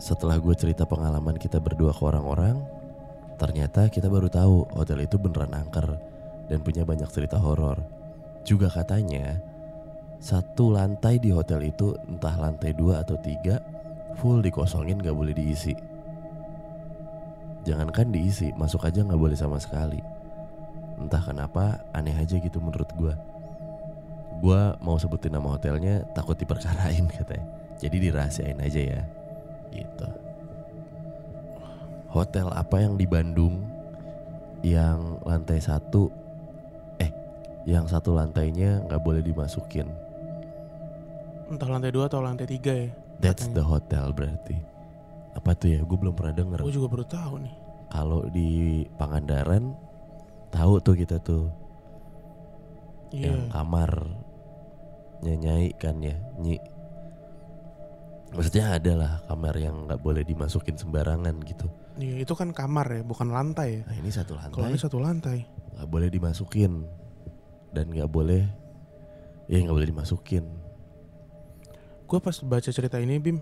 Setelah 0.00 0.40
gue 0.40 0.56
cerita 0.56 0.88
pengalaman 0.88 1.36
kita 1.36 1.60
berdua 1.60 1.92
ke 1.92 2.00
orang-orang 2.00 2.56
Ternyata 3.36 3.92
kita 3.92 4.08
baru 4.08 4.32
tahu 4.32 4.64
hotel 4.72 5.04
itu 5.04 5.20
beneran 5.20 5.52
angker 5.52 6.00
Dan 6.48 6.64
punya 6.64 6.88
banyak 6.88 7.04
cerita 7.12 7.36
horor. 7.36 7.76
Juga 8.48 8.72
katanya 8.72 9.36
Satu 10.24 10.72
lantai 10.72 11.20
di 11.20 11.28
hotel 11.28 11.68
itu 11.68 11.92
entah 12.08 12.32
lantai 12.40 12.72
dua 12.72 13.04
atau 13.04 13.20
tiga 13.20 13.60
Full 14.24 14.40
dikosongin 14.40 15.04
gak 15.04 15.12
boleh 15.12 15.36
diisi. 15.36 15.76
Jangankan 17.68 18.08
diisi, 18.08 18.56
masuk 18.56 18.88
aja 18.88 19.04
gak 19.04 19.20
boleh 19.20 19.36
sama 19.36 19.60
sekali 19.60 20.17
Entah 20.98 21.22
kenapa 21.22 21.78
aneh 21.94 22.14
aja 22.14 22.36
gitu 22.36 22.58
menurut 22.58 22.90
gua. 22.98 23.14
Gua 24.42 24.74
mau 24.82 24.98
sebutin 24.98 25.34
nama 25.34 25.54
hotelnya 25.54 26.02
takut 26.14 26.34
diperkarain 26.34 27.06
katanya. 27.16 27.46
Jadi 27.78 27.96
dirahasiain 28.10 28.58
aja 28.58 28.80
ya. 28.82 29.02
Gitu. 29.70 30.08
Hotel 32.10 32.50
apa 32.50 32.82
yang 32.82 32.98
di 32.98 33.06
Bandung 33.06 33.62
yang 34.66 35.22
lantai 35.22 35.62
satu 35.62 36.10
eh 36.98 37.12
yang 37.62 37.86
satu 37.86 38.10
lantainya 38.10 38.82
nggak 38.90 39.02
boleh 39.02 39.22
dimasukin. 39.22 39.86
Entah 41.48 41.68
lantai 41.70 41.94
dua 41.94 42.10
atau 42.10 42.20
lantai 42.20 42.44
tiga 42.44 42.74
ya. 42.74 42.90
That's 43.22 43.46
Katanya. 43.46 43.56
the 43.56 43.64
hotel 43.64 44.06
berarti. 44.14 44.56
Apa 45.38 45.54
tuh 45.54 45.68
ya? 45.70 45.80
Gue 45.86 45.98
belum 45.98 46.14
pernah 46.14 46.34
denger. 46.34 46.58
Gue 46.66 46.74
juga 46.74 46.88
baru 46.90 47.04
tahu 47.06 47.34
nih. 47.46 47.54
Kalau 47.88 48.20
di 48.28 48.84
Pangandaran 48.98 49.72
tahu 50.50 50.80
tuh 50.82 50.94
kita 50.96 51.16
tuh. 51.20 51.48
Iya. 53.08 53.32
yang 53.32 53.48
kamar 53.48 54.04
nyai 55.24 55.72
kan 55.80 55.96
ya 56.04 56.12
nyi. 56.36 56.60
Maksudnya 58.36 58.76
ada 58.76 58.92
lah 58.92 59.12
kamar 59.24 59.56
yang 59.56 59.88
nggak 59.88 60.04
boleh 60.04 60.20
dimasukin 60.20 60.76
sembarangan 60.76 61.32
gitu. 61.48 61.72
Iya, 61.96 62.20
itu 62.20 62.32
kan 62.36 62.52
kamar 62.52 63.00
ya, 63.00 63.02
bukan 63.02 63.32
lantai 63.32 63.80
ya. 63.80 63.82
nah 63.88 63.96
ini 63.96 64.12
satu 64.12 64.36
Kalau 64.36 64.60
lantai 64.60 64.68
ini 64.68 64.78
satu 64.78 64.98
lantai. 65.00 65.38
nggak 65.48 65.88
boleh 65.88 66.08
dimasukin. 66.12 66.84
Dan 67.72 67.88
nggak 67.96 68.12
boleh 68.12 68.44
ya 69.48 69.56
nggak 69.56 69.76
boleh 69.80 69.88
dimasukin. 69.88 70.44
Gue 72.04 72.20
pas 72.20 72.36
baca 72.44 72.68
cerita 72.68 73.00
ini 73.00 73.16
Bim 73.16 73.40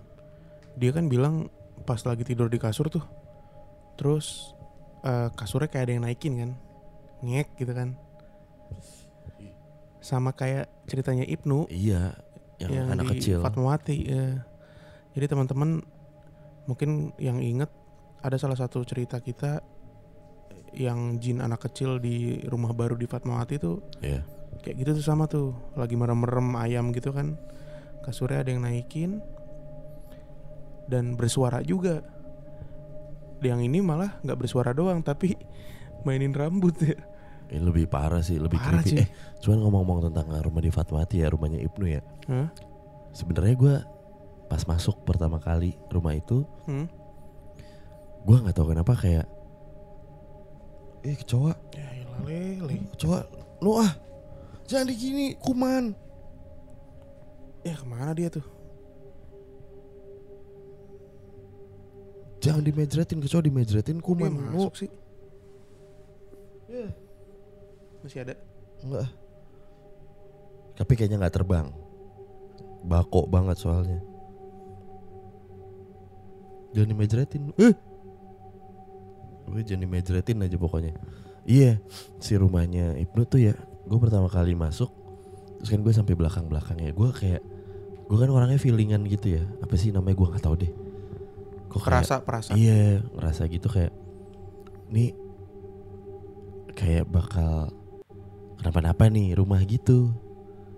dia 0.79 0.95
kan 0.95 1.11
bilang 1.11 1.51
pas 1.89 1.99
lagi 2.05 2.23
tidur 2.23 2.53
di 2.53 2.61
kasur 2.61 2.87
tuh 2.93 3.03
terus 3.97 4.53
eh, 5.03 5.33
kasurnya 5.33 5.73
kayak 5.73 5.85
ada 5.89 5.93
yang 5.97 6.05
naikin 6.05 6.35
kan 6.37 6.51
ngek 7.21 7.57
gitu 7.57 7.73
kan 7.73 7.97
sama 9.99 10.31
kayak 10.31 10.71
ceritanya 10.87 11.25
Ibnu 11.25 11.67
Iya, 11.67 12.15
yang, 12.63 12.87
anak 12.89 13.11
di 13.11 13.19
kecil. 13.19 13.43
Fatmawati 13.43 13.97
ya. 14.01 14.47
jadi 15.13 15.27
teman-teman 15.27 15.83
mungkin 16.65 17.11
yang 17.17 17.41
inget 17.41 17.71
ada 18.21 18.37
salah 18.37 18.55
satu 18.55 18.83
cerita 18.83 19.19
kita 19.19 19.63
yang 20.73 21.17
jin 21.17 21.41
anak 21.41 21.65
kecil 21.65 21.97
di 21.97 22.43
rumah 22.45 22.71
baru 22.71 22.95
di 22.95 23.07
Fatmawati 23.07 23.57
tuh 23.57 23.81
Iya. 23.99 24.23
kayak 24.61 24.77
gitu 24.79 24.91
tuh 24.95 25.05
sama 25.05 25.25
tuh 25.27 25.53
lagi 25.73 25.95
merem-merem 25.95 26.55
ayam 26.55 26.93
gitu 26.93 27.11
kan 27.11 27.35
kasurnya 28.03 28.45
ada 28.45 28.51
yang 28.51 28.63
naikin 28.63 29.19
dan 30.87 31.19
bersuara 31.19 31.61
juga 31.61 32.05
yang 33.43 33.59
ini 33.59 33.83
malah 33.83 34.17
nggak 34.23 34.39
bersuara 34.39 34.71
doang 34.71 35.03
tapi 35.03 35.35
mainin 36.07 36.31
rambut 36.31 36.79
ya 36.79 36.95
Ini 37.47 37.63
lebih 37.63 37.87
parah 37.87 38.23
sih, 38.23 38.39
lebih 38.39 38.59
Parah, 38.59 38.83
creepy. 38.83 38.91
cuy. 38.91 39.03
Eh, 39.03 39.09
cuman 39.39 39.59
ngomong-ngomong 39.63 40.11
tentang 40.11 40.27
rumah 40.43 40.59
di 40.59 40.71
Fatmawati 40.71 41.23
ya, 41.23 41.31
rumahnya 41.31 41.63
Ibnu 41.63 41.87
ya. 41.87 42.03
Hah? 42.27 42.51
Sebenarnya 43.11 43.55
gue 43.55 43.75
pas 44.47 44.63
masuk 44.63 45.07
pertama 45.07 45.39
kali 45.39 45.79
rumah 45.87 46.11
itu, 46.13 46.43
Hmm? 46.67 46.91
gue 48.23 48.37
nggak 48.37 48.51
tahu 48.51 48.75
kenapa 48.75 48.99
kayak, 48.99 49.27
eh 51.03 51.15
kecoa, 51.15 51.55
ya 51.71 51.87
lele 52.27 52.83
kecoa, 52.99 53.23
lu 53.63 53.79
ah, 53.79 53.95
jangan 54.67 54.91
digini, 54.91 55.39
kuman. 55.39 55.95
ya 57.63 57.75
ke 57.75 57.87
mana 57.87 58.11
dia 58.11 58.27
tuh 58.27 58.43
Jangan 62.37 62.63
dimejretin, 62.63 63.19
kecoa 63.19 63.43
dimejretin, 63.43 63.99
dia 63.99 64.05
kuman. 64.05 64.31
Lu, 64.53 64.67
masuk 64.71 64.75
sih 64.77 64.91
masih 68.07 68.23
ada 68.23 68.35
enggak. 68.87 69.09
Tapi 70.77 70.93
kayaknya 70.95 71.19
nggak 71.27 71.35
terbang. 71.35 71.67
Bako 72.87 73.27
banget 73.27 73.59
soalnya. 73.59 73.99
Jangan 76.71 76.89
dimejretin. 76.93 77.51
Eh. 77.57 77.75
Gue 79.47 79.63
jangan 79.67 79.83
dimejretin 79.89 80.45
aja 80.45 80.57
pokoknya. 80.61 80.93
Iya, 81.47 81.79
si 82.19 82.35
rumahnya 82.35 82.99
Ibnu 82.99 83.23
tuh 83.27 83.41
ya. 83.41 83.55
Gue 83.87 83.99
pertama 84.03 84.27
kali 84.27 84.59
masuk, 84.59 84.91
terus 85.63 85.71
kan 85.71 85.81
gue 85.81 85.95
sampai 85.95 86.19
belakang 86.19 86.51
belakangnya. 86.51 86.91
Gue 86.91 87.15
kayak, 87.15 87.43
gue 88.07 88.17
kan 88.19 88.31
orangnya 88.31 88.59
feelingan 88.59 89.07
gitu 89.07 89.39
ya. 89.39 89.47
Apa 89.63 89.79
sih 89.79 89.95
namanya 89.95 90.19
gue 90.19 90.29
nggak 90.35 90.45
tahu 90.45 90.55
deh. 90.59 90.73
Kok 91.71 91.79
kayak- 91.79 91.87
perasa 91.87 92.15
perasa 92.21 92.51
Iya, 92.59 93.03
ngerasa 93.15 93.43
gitu 93.47 93.71
kayak 93.71 93.95
nih 94.91 95.15
kayak 96.77 97.07
bakal 97.09 97.71
kenapa-napa 98.57 99.07
nih 99.07 99.35
rumah 99.35 99.61
gitu. 99.63 100.11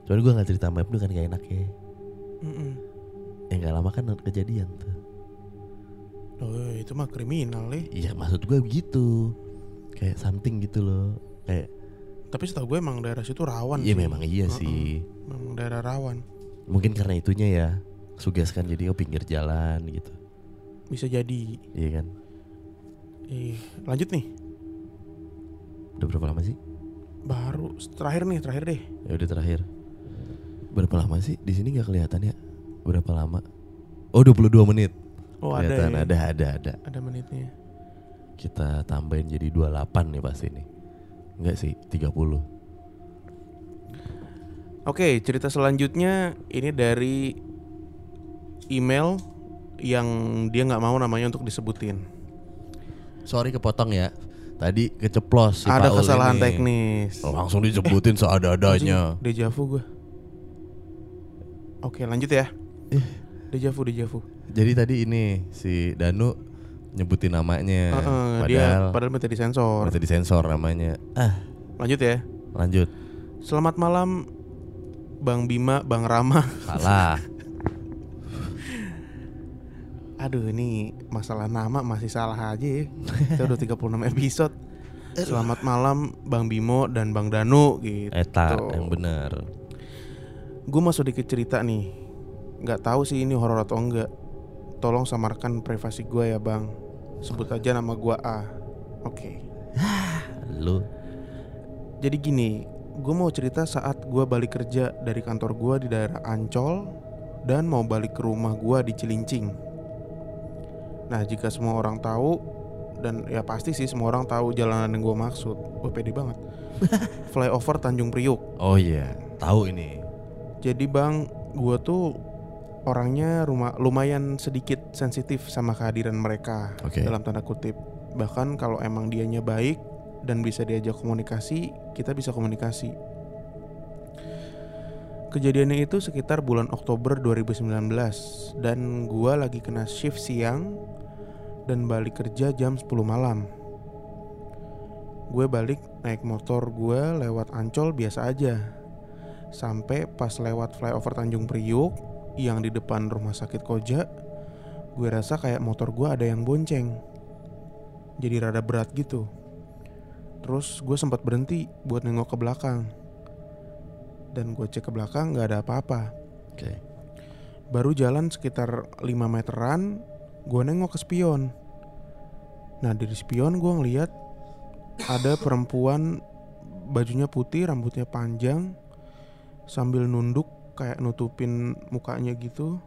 Cuman 0.04 0.18
gue 0.18 0.32
nggak 0.32 0.48
cerita 0.48 0.68
sama 0.68 0.82
Ibnu 0.82 0.96
kan 0.96 1.08
gak 1.08 1.26
enak 1.28 1.42
ya. 1.44 1.64
Mm-mm. 2.40 2.70
Eh 3.48 3.56
nggak 3.56 3.72
lama 3.72 3.90
kan 3.90 4.04
kejadian 4.22 4.68
tuh. 4.76 4.94
oh 6.38 6.70
itu 6.70 6.94
mah 6.94 7.10
kriminal 7.10 7.66
nih 7.66 7.90
Iya 7.90 8.14
maksud 8.14 8.42
gue 8.42 8.58
begitu. 8.58 9.34
Kayak 9.90 10.16
something 10.16 10.60
gitu 10.60 10.80
loh. 10.80 11.18
Kayak 11.42 11.66
tapi 12.28 12.44
setahu 12.44 12.68
gue 12.68 12.78
emang 12.78 13.00
daerah 13.00 13.24
situ 13.24 13.40
rawan 13.40 13.80
iya 13.80 13.90
sih. 13.90 13.98
memang 13.98 14.20
iya 14.20 14.46
Heeh. 14.46 14.54
sih. 14.54 14.88
memang 15.24 15.56
daerah 15.56 15.80
rawan 15.80 16.20
Mungkin 16.68 16.92
karena 16.92 17.16
itunya 17.16 17.48
ya. 17.48 17.68
Sugeskan 18.14 18.66
jadi 18.66 18.90
oh 18.90 18.94
pinggir 18.94 19.22
jalan 19.22 19.78
gitu. 19.88 20.10
bisa 20.88 21.04
jadi 21.04 21.58
Iya 21.72 22.00
kan. 22.00 22.06
eh 23.28 23.54
lanjut 23.84 24.08
nih 24.08 24.24
Udah 25.96 26.06
berapa 26.06 26.26
lama 26.28 26.40
sih? 26.40 26.56
Baru 27.28 27.76
terakhir 27.92 28.24
nih 28.24 28.40
terakhir 28.40 28.64
deh 28.64 28.80
Ya 29.04 29.12
udah 29.20 29.28
terakhir. 29.28 29.60
Berapa 30.72 30.94
lama 31.04 31.20
sih? 31.20 31.36
Di 31.40 31.52
sini 31.52 31.76
nggak 31.76 31.88
kelihatan 31.92 32.20
ya. 32.32 32.34
Berapa 32.86 33.12
lama? 33.12 33.44
Oh 34.16 34.24
22 34.24 34.48
menit. 34.72 34.92
oh 35.44 35.52
ada 35.52 35.68
Kelihatan 35.68 35.92
ya 35.92 36.00
ada 36.02 36.16
ada 36.32 36.46
ada. 36.56 36.72
ada 36.82 36.98
menitnya 36.98 37.52
Kita 38.40 38.82
tambahin 38.88 39.28
jadi 39.28 39.52
28 39.52 40.12
nih 40.14 40.22
pasti 40.24 40.46
nih. 40.48 40.66
Enggak 41.38 41.56
sih, 41.58 41.74
30. 41.90 42.58
Oke, 44.88 45.20
cerita 45.20 45.52
selanjutnya 45.52 46.32
ini 46.48 46.70
dari 46.72 47.36
email 48.72 49.20
yang 49.78 50.06
dia 50.50 50.64
nggak 50.66 50.82
mau 50.82 50.96
namanya 50.98 51.30
untuk 51.34 51.44
disebutin. 51.46 52.02
Sorry 53.22 53.52
kepotong 53.52 53.92
ya. 53.92 54.08
Tadi 54.58 54.90
keceplos 54.90 55.62
si 55.62 55.66
Ada 55.66 55.86
Paul 55.86 55.96
kesalahan 55.96 56.34
ini. 56.34 56.42
teknis. 56.42 57.22
Langsung 57.22 57.62
disebutin 57.62 58.18
seada-adanya. 58.20 59.14
Anjing, 59.14 59.22
Dejavu 59.22 59.62
gue. 59.70 59.82
Oke, 61.80 62.02
lanjut 62.02 62.26
ya. 62.26 62.50
Eh. 62.90 63.04
Dejavu, 63.48 63.86
dejavu. 63.86 64.18
Jadi 64.50 64.70
tadi 64.74 64.94
ini 65.06 65.46
si 65.48 65.94
Danu 65.94 66.34
nyebutin 66.90 67.30
namanya. 67.30 67.62
Dia 67.62 68.50
Iya. 68.50 68.66
padahal 68.66 68.82
padahal 68.90 69.12
minta 69.12 69.28
disensor. 69.30 69.86
minta 69.86 70.00
disensor 70.00 70.42
namanya. 70.42 70.98
Ah, 71.14 71.38
Lanjut 71.78 72.00
ya. 72.00 72.18
lanjut. 72.50 72.88
Selamat 73.38 73.78
malam 73.78 74.26
Bang 75.18 75.46
Bima, 75.46 75.80
Bang 75.80 76.02
Rama. 76.02 76.42
Salah. 76.66 77.22
Aduh, 80.18 80.50
ini 80.50 80.90
masalah 81.14 81.46
nama 81.46 81.78
masih 81.78 82.10
salah 82.10 82.34
aja 82.50 82.66
ya. 82.66 82.90
Kita 83.38 83.46
udah 83.46 83.54
36 83.54 84.02
episode. 84.02 84.54
Selamat 85.14 85.62
malam 85.62 86.10
Bang 86.26 86.50
Bimo 86.50 86.90
dan 86.90 87.14
Bang 87.14 87.30
Danu 87.30 87.78
gitu. 87.78 88.10
Eta 88.10 88.58
yang 88.74 88.90
benar. 88.90 89.46
Gue 90.66 90.80
mau 90.82 90.90
sedikit 90.90 91.22
cerita 91.22 91.62
nih. 91.62 91.94
Nggak 92.66 92.82
tahu 92.82 93.06
sih 93.06 93.22
ini 93.22 93.38
horor 93.38 93.62
atau 93.62 93.78
enggak. 93.78 94.10
Tolong 94.82 95.06
samarkan 95.06 95.62
privasi 95.62 96.02
gue 96.02 96.34
ya 96.34 96.42
bang. 96.42 96.66
Sebut 97.22 97.46
aja 97.54 97.78
nama 97.78 97.94
gue 97.94 98.16
A. 98.18 98.42
Oke. 99.06 99.38
Lu 100.62 100.82
Jadi 102.02 102.16
gini, 102.18 102.66
gue 102.98 103.14
mau 103.14 103.30
cerita 103.30 103.62
saat 103.66 104.02
gue 104.02 104.26
balik 104.26 104.58
kerja 104.58 104.90
dari 104.98 105.22
kantor 105.22 105.54
gue 105.54 105.74
di 105.86 105.88
daerah 105.94 106.22
Ancol 106.26 106.90
dan 107.46 107.70
mau 107.70 107.86
balik 107.86 108.18
ke 108.18 108.22
rumah 108.26 108.54
gue 108.58 108.78
di 108.90 108.92
Cilincing. 108.98 109.67
Nah 111.08 111.24
jika 111.24 111.48
semua 111.48 111.76
orang 111.76 112.00
tahu 112.00 112.40
dan 112.98 113.24
ya 113.30 113.46
pasti 113.46 113.72
sih 113.72 113.86
semua 113.86 114.10
orang 114.10 114.26
tahu 114.26 114.52
jalanan 114.52 114.92
yang 114.92 115.02
gue 115.02 115.16
maksud. 115.16 115.56
Gue 115.82 115.90
pede 115.90 116.12
banget. 116.12 116.36
Flyover 117.34 117.76
Tanjung 117.82 118.12
Priuk. 118.12 118.38
Oh 118.60 118.78
iya, 118.78 119.14
tahu 119.42 119.70
ini. 119.70 119.98
Jadi 120.58 120.84
bang, 120.90 121.26
gue 121.54 121.76
tuh 121.82 122.14
orangnya 122.86 123.46
rumah 123.46 123.74
lumayan 123.78 124.38
sedikit 124.40 124.80
sensitif 124.96 125.50
sama 125.50 125.74
kehadiran 125.74 126.16
mereka 126.16 126.74
Oke. 126.82 127.02
dalam 127.02 127.22
tanda 127.22 127.42
kutip. 127.42 127.74
Bahkan 128.14 128.58
kalau 128.58 128.82
emang 128.82 129.10
dianya 129.12 129.44
baik 129.44 129.78
dan 130.26 130.42
bisa 130.42 130.66
diajak 130.66 130.98
komunikasi, 130.98 131.70
kita 131.94 132.10
bisa 132.16 132.34
komunikasi. 132.34 132.90
Kejadiannya 135.28 135.84
itu 135.84 136.00
sekitar 136.00 136.40
bulan 136.40 136.72
Oktober 136.72 137.20
2019 137.20 137.68
dan 138.64 139.04
gua 139.04 139.36
lagi 139.36 139.60
kena 139.60 139.84
shift 139.84 140.16
siang 140.16 140.72
dan 141.68 141.84
balik 141.84 142.24
kerja 142.24 142.48
jam 142.56 142.80
10 142.80 142.88
malam. 143.04 143.44
Gue 145.28 145.44
balik 145.44 145.84
naik 146.00 146.24
motor 146.24 146.72
gue 146.72 147.20
lewat 147.20 147.52
Ancol 147.52 147.92
biasa 147.92 148.32
aja. 148.32 148.72
Sampai 149.52 150.08
pas 150.08 150.32
lewat 150.32 150.80
flyover 150.80 151.12
Tanjung 151.12 151.44
Priuk 151.44 151.92
yang 152.40 152.64
di 152.64 152.72
depan 152.72 153.12
rumah 153.12 153.36
sakit 153.36 153.60
Koja, 153.60 154.08
gue 154.96 155.08
rasa 155.12 155.36
kayak 155.36 155.60
motor 155.60 155.92
gue 155.92 156.08
ada 156.08 156.24
yang 156.24 156.40
bonceng. 156.40 156.96
Jadi 158.16 158.36
rada 158.40 158.64
berat 158.64 158.88
gitu. 158.96 159.28
Terus 160.40 160.80
gue 160.80 160.96
sempat 160.96 161.20
berhenti 161.20 161.68
buat 161.84 162.00
nengok 162.00 162.32
ke 162.32 162.36
belakang. 162.40 163.07
Dan 164.32 164.52
gue 164.52 164.66
cek 164.68 164.88
ke 164.88 164.90
belakang 164.92 165.34
nggak 165.34 165.46
ada 165.52 165.58
apa-apa. 165.64 166.12
Oke. 166.52 166.72
Baru 167.68 167.92
jalan 167.92 168.32
sekitar 168.32 168.88
5 169.00 169.04
meteran, 169.28 170.00
gue 170.48 170.62
nengok 170.64 170.96
ke 170.96 170.98
spion. 171.04 171.52
Nah 172.80 172.92
dari 172.94 173.12
spion 173.12 173.60
gue 173.60 173.72
ngeliat 173.72 174.10
ada 175.10 175.36
perempuan 175.36 176.22
bajunya 176.88 177.28
putih, 177.28 177.68
rambutnya 177.68 178.08
panjang, 178.08 178.72
sambil 179.68 180.08
nunduk 180.08 180.48
kayak 180.78 181.02
nutupin 181.02 181.76
mukanya 181.92 182.32
gitu. 182.38 182.80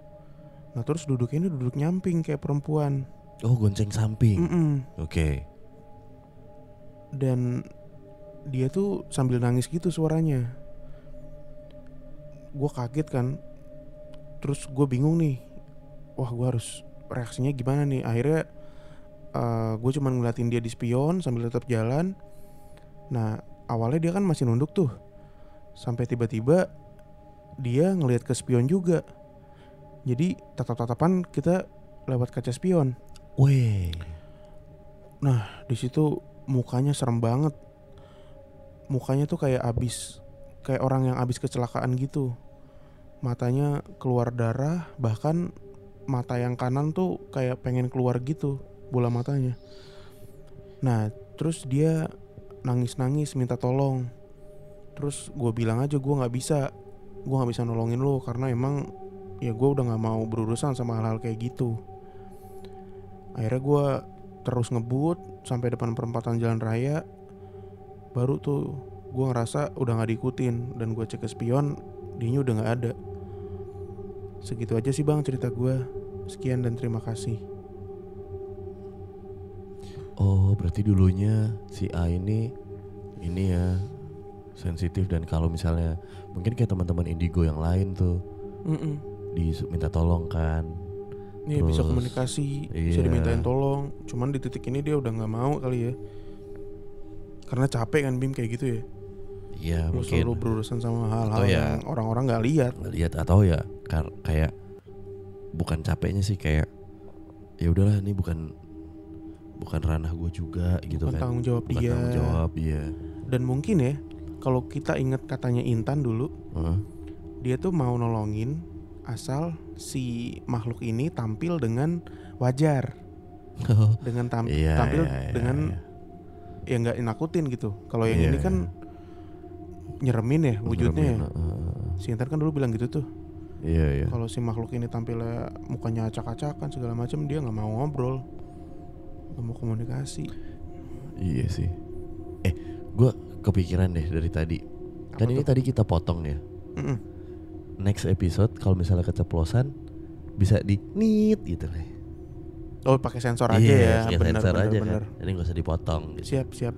Nah 0.73 0.81
terus 0.87 1.05
duduknya 1.05 1.45
ini 1.45 1.49
duduk 1.51 1.75
nyamping 1.77 2.23
kayak 2.25 2.41
perempuan. 2.41 3.05
Oh, 3.41 3.57
gonceng 3.57 3.89
samping. 3.89 4.37
Mm-mm. 4.37 4.71
Oke. 5.01 5.43
Dan 7.11 7.65
dia 8.47 8.69
tuh 8.71 9.05
sambil 9.11 9.41
nangis 9.41 9.67
gitu 9.69 9.89
suaranya. 9.91 10.60
Gue 12.51 12.69
kaget 12.71 13.07
kan. 13.09 13.27
terus 14.41 14.65
gue 14.65 14.89
bingung 14.89 15.21
nih 15.21 15.37
wah 16.17 16.33
gue 16.33 16.47
harus 16.49 16.81
reaksinya 17.13 17.53
gimana 17.53 17.85
nih? 17.85 18.01
Akhirnya 18.01 18.49
gue 19.77 19.91
cuman 19.95 20.17
ngeliatin 20.17 20.49
dia 20.49 20.59
di 20.59 20.67
spion 20.67 21.21
sambil 21.21 21.47
tetap 21.47 21.69
jalan. 21.69 22.17
Nah 23.13 23.37
awalnya 23.69 24.09
dia 24.09 24.11
kan 24.17 24.25
masih 24.25 24.49
nunduk 24.49 24.73
tuh. 24.73 24.89
Sampai 25.77 26.09
tiba-tiba 26.09 26.67
dia 27.61 27.93
ngelihat 27.93 28.25
ke 28.25 28.33
spion 28.33 28.65
juga. 28.65 29.05
Jadi 30.03 30.33
tatap-tatapan 30.57 31.21
kita 31.29 31.69
lewat 32.09 32.33
kaca 32.33 32.49
spion. 32.49 32.97
Weh. 33.37 33.93
di 35.69 35.75
situ 35.77 36.17
mukanya 36.49 36.97
serem 36.97 37.21
banget. 37.21 37.53
Mukanya 38.89 39.29
tuh 39.29 39.37
kayak 39.37 39.61
abis 39.61 40.19
kayak 40.61 40.81
orang 40.81 41.13
yang 41.13 41.17
abis 41.17 41.41
kecelakaan 41.41 41.97
gitu. 41.97 42.33
Matanya 43.21 43.85
keluar 44.01 44.33
darah 44.33 44.89
bahkan 44.97 45.53
mata 46.09 46.41
yang 46.41 46.57
kanan 46.57 46.91
tuh 46.91 47.21
kayak 47.29 47.61
pengen 47.61 47.87
keluar 47.87 48.17
gitu 48.21 48.61
bola 48.89 49.07
matanya. 49.13 49.55
Nah 50.81 51.13
terus 51.37 51.63
dia 51.65 52.09
nangis 52.65 52.97
nangis 52.97 53.37
minta 53.37 53.57
tolong. 53.57 54.09
Terus 54.97 55.29
gue 55.33 55.51
bilang 55.53 55.81
aja 55.81 55.97
gue 55.97 56.15
nggak 56.17 56.33
bisa 56.33 56.73
gue 57.21 57.35
nggak 57.37 57.51
bisa 57.53 57.63
nolongin 57.65 58.01
lo 58.01 58.17
karena 58.21 58.49
emang 58.49 58.89
ya 59.41 59.53
gue 59.53 59.69
udah 59.73 59.85
nggak 59.93 60.01
mau 60.01 60.21
berurusan 60.25 60.73
sama 60.77 60.97
hal-hal 61.01 61.21
kayak 61.21 61.41
gitu. 61.41 61.77
Akhirnya 63.37 63.61
gue 63.61 63.85
terus 64.41 64.73
ngebut 64.73 65.45
sampai 65.45 65.73
depan 65.73 65.93
perempatan 65.93 66.37
jalan 66.41 66.61
raya. 66.61 67.05
Baru 68.11 68.37
tuh 68.43 68.75
gue 69.11 69.25
ngerasa 69.27 69.75
udah 69.75 69.93
nggak 69.99 70.09
diikutin 70.15 70.79
dan 70.79 70.95
gue 70.95 71.03
cek 71.03 71.21
ke 71.21 71.27
spion 71.27 71.75
dianya 72.17 72.41
udah 72.41 72.53
nggak 72.59 72.71
ada 72.79 72.91
segitu 74.41 74.73
aja 74.73 74.89
sih 74.89 75.05
bang 75.05 75.21
cerita 75.21 75.51
gue 75.51 75.75
sekian 76.31 76.63
dan 76.63 76.79
terima 76.79 77.03
kasih 77.03 77.51
Oh, 80.21 80.53
berarti 80.53 80.85
dulunya 80.85 81.49
si 81.65 81.89
A 81.97 82.05
ini 82.05 82.53
ini 83.25 83.43
ya 83.49 83.73
sensitif 84.53 85.09
dan 85.09 85.25
kalau 85.25 85.49
misalnya 85.49 85.97
mungkin 86.37 86.53
kayak 86.53 86.69
teman-teman 86.69 87.09
indigo 87.09 87.41
yang 87.41 87.57
lain 87.57 87.97
tuh 87.97 88.21
Mm-mm. 88.69 89.01
diminta 89.33 89.89
tolong 89.89 90.29
kan. 90.29 90.69
Iya 91.49 91.65
bisa 91.65 91.81
komunikasi, 91.81 92.69
bisa 92.69 93.01
iya. 93.01 93.05
dimintain 93.09 93.41
tolong. 93.41 93.89
Cuman 94.05 94.29
di 94.29 94.37
titik 94.37 94.61
ini 94.69 94.85
dia 94.85 94.93
udah 94.93 95.09
nggak 95.09 95.31
mau 95.31 95.57
kali 95.57 95.89
ya. 95.89 95.93
Karena 97.49 97.65
capek 97.65 98.05
kan 98.05 98.21
Bim 98.21 98.29
kayak 98.29 98.61
gitu 98.61 98.65
ya. 98.77 98.81
Iya, 99.53 99.89
mungkin 99.89 100.21
selalu 100.21 100.33
berurusan 100.35 100.77
sama 100.77 101.07
hal-hal 101.07 101.29
Atau 101.33 101.45
ya- 101.45 101.51
yang 101.53 101.83
orang-orang 101.85 102.23
nggak 102.25 102.43
lihat. 102.43 102.73
lihat 102.87 103.13
atau 103.15 103.41
ya 103.41 103.59
kar- 103.83 104.13
kayak 104.21 104.51
bukan 105.51 105.81
capeknya 105.81 106.21
sih 106.21 106.35
kayak 106.35 106.65
ya 107.55 107.67
udahlah 107.67 107.97
ini 107.97 108.11
bukan 108.11 108.55
bukan 109.57 109.79
ranah 109.79 110.09
gue 110.11 110.31
juga 110.33 110.81
gitu 110.81 111.05
Bukan 111.05 111.13
kan. 111.13 111.21
tanggung 111.21 111.43
jawab 111.43 111.63
bukan 111.63 111.77
dia. 111.77 111.91
tanggung 111.91 112.13
jawab 112.15 112.51
iya. 112.55 112.83
Dan 113.23 113.41
mungkin 113.43 113.77
ya 113.77 113.93
kalau 114.39 114.65
kita 114.65 114.95
ingat 114.95 115.21
katanya 115.23 115.61
Intan 115.61 116.01
dulu, 116.01 116.33
Heeh. 116.51 116.77
dia 117.41 117.55
tuh 117.55 117.69
mau 117.69 117.93
nolongin 117.93 118.57
asal 119.03 119.53
si 119.75 120.03
makhluk 120.45 120.79
ini 120.79 121.09
tampil 121.09 121.57
dengan 121.57 122.01
wajar, 122.37 122.97
dengan 124.01 124.25
tam- 124.27 124.49
Iya, 124.49 124.73
tampil 124.75 125.03
iya, 125.03 125.17
iya, 125.19 125.31
dengan 125.31 125.57
iya. 125.67 125.79
ya 126.65 126.75
nggak 126.79 126.97
nakutin 127.03 127.45
gitu. 127.47 127.77
Kalau 127.85 128.05
yang 128.05 128.17
Iya, 128.19 128.29
ini 128.29 128.37
kan 128.39 128.55
nyeremin 129.99 130.41
ya 130.41 130.55
wujudnya. 130.63 131.03
ya. 131.03 131.15
Nyeremin, 131.17 131.27
heeh. 131.27 131.99
Si 131.99 132.07
Intan 132.09 132.27
kan 132.27 132.39
dulu 132.39 132.55
bilang 132.55 132.71
gitu 132.71 132.87
tuh. 132.87 133.05
Iya, 133.61 133.87
iya. 133.93 134.05
Kalau 134.09 134.25
si 134.25 134.41
makhluk 134.41 134.73
ini 134.73 134.87
tampilnya 134.87 135.53
mukanya 135.67 136.09
acak-acakan 136.09 136.69
segala 136.71 136.97
macam 136.97 137.29
dia 137.29 137.37
nggak 137.37 137.53
mau 137.53 137.69
ngobrol, 137.77 138.25
nggak 139.35 139.43
mau 139.43 139.53
komunikasi. 139.53 140.25
Iya 141.21 141.45
sih. 141.45 141.69
Eh, 142.41 142.53
gue 142.91 143.11
kepikiran 143.41 143.93
deh 143.93 144.07
dari 144.09 144.29
tadi. 144.29 144.57
Apa 145.13 145.21
kan 145.21 145.27
ini 145.29 145.43
tuh? 145.43 145.47
tadi 145.53 145.61
kita 145.61 145.83
potong 145.85 146.25
ya. 146.25 146.37
Mm-mm. 146.79 146.97
Next 147.77 148.05
episode 148.05 148.57
kalau 148.57 148.73
misalnya 148.73 149.05
keceplosan 149.05 149.69
bisa 150.33 150.57
di 150.61 150.81
nit 150.97 151.45
gitu 151.45 151.69
deh. 151.69 151.87
Oh 152.81 152.97
pakai 152.97 153.21
sensor 153.21 153.45
aja 153.53 153.61
Iya, 153.61 153.77
ya, 153.77 153.97
pakai 154.09 154.17
benar 154.17 154.41
sensor 154.41 154.53
benar 154.57 154.65
aja 154.65 154.77
benar. 154.81 155.01
kan. 155.05 155.21
Ini 155.21 155.29
gak 155.37 155.45
usah 155.45 155.57
dipotong 155.57 156.01
gitu. 156.17 156.25
Siap 156.33 156.47
siap. 156.49 156.75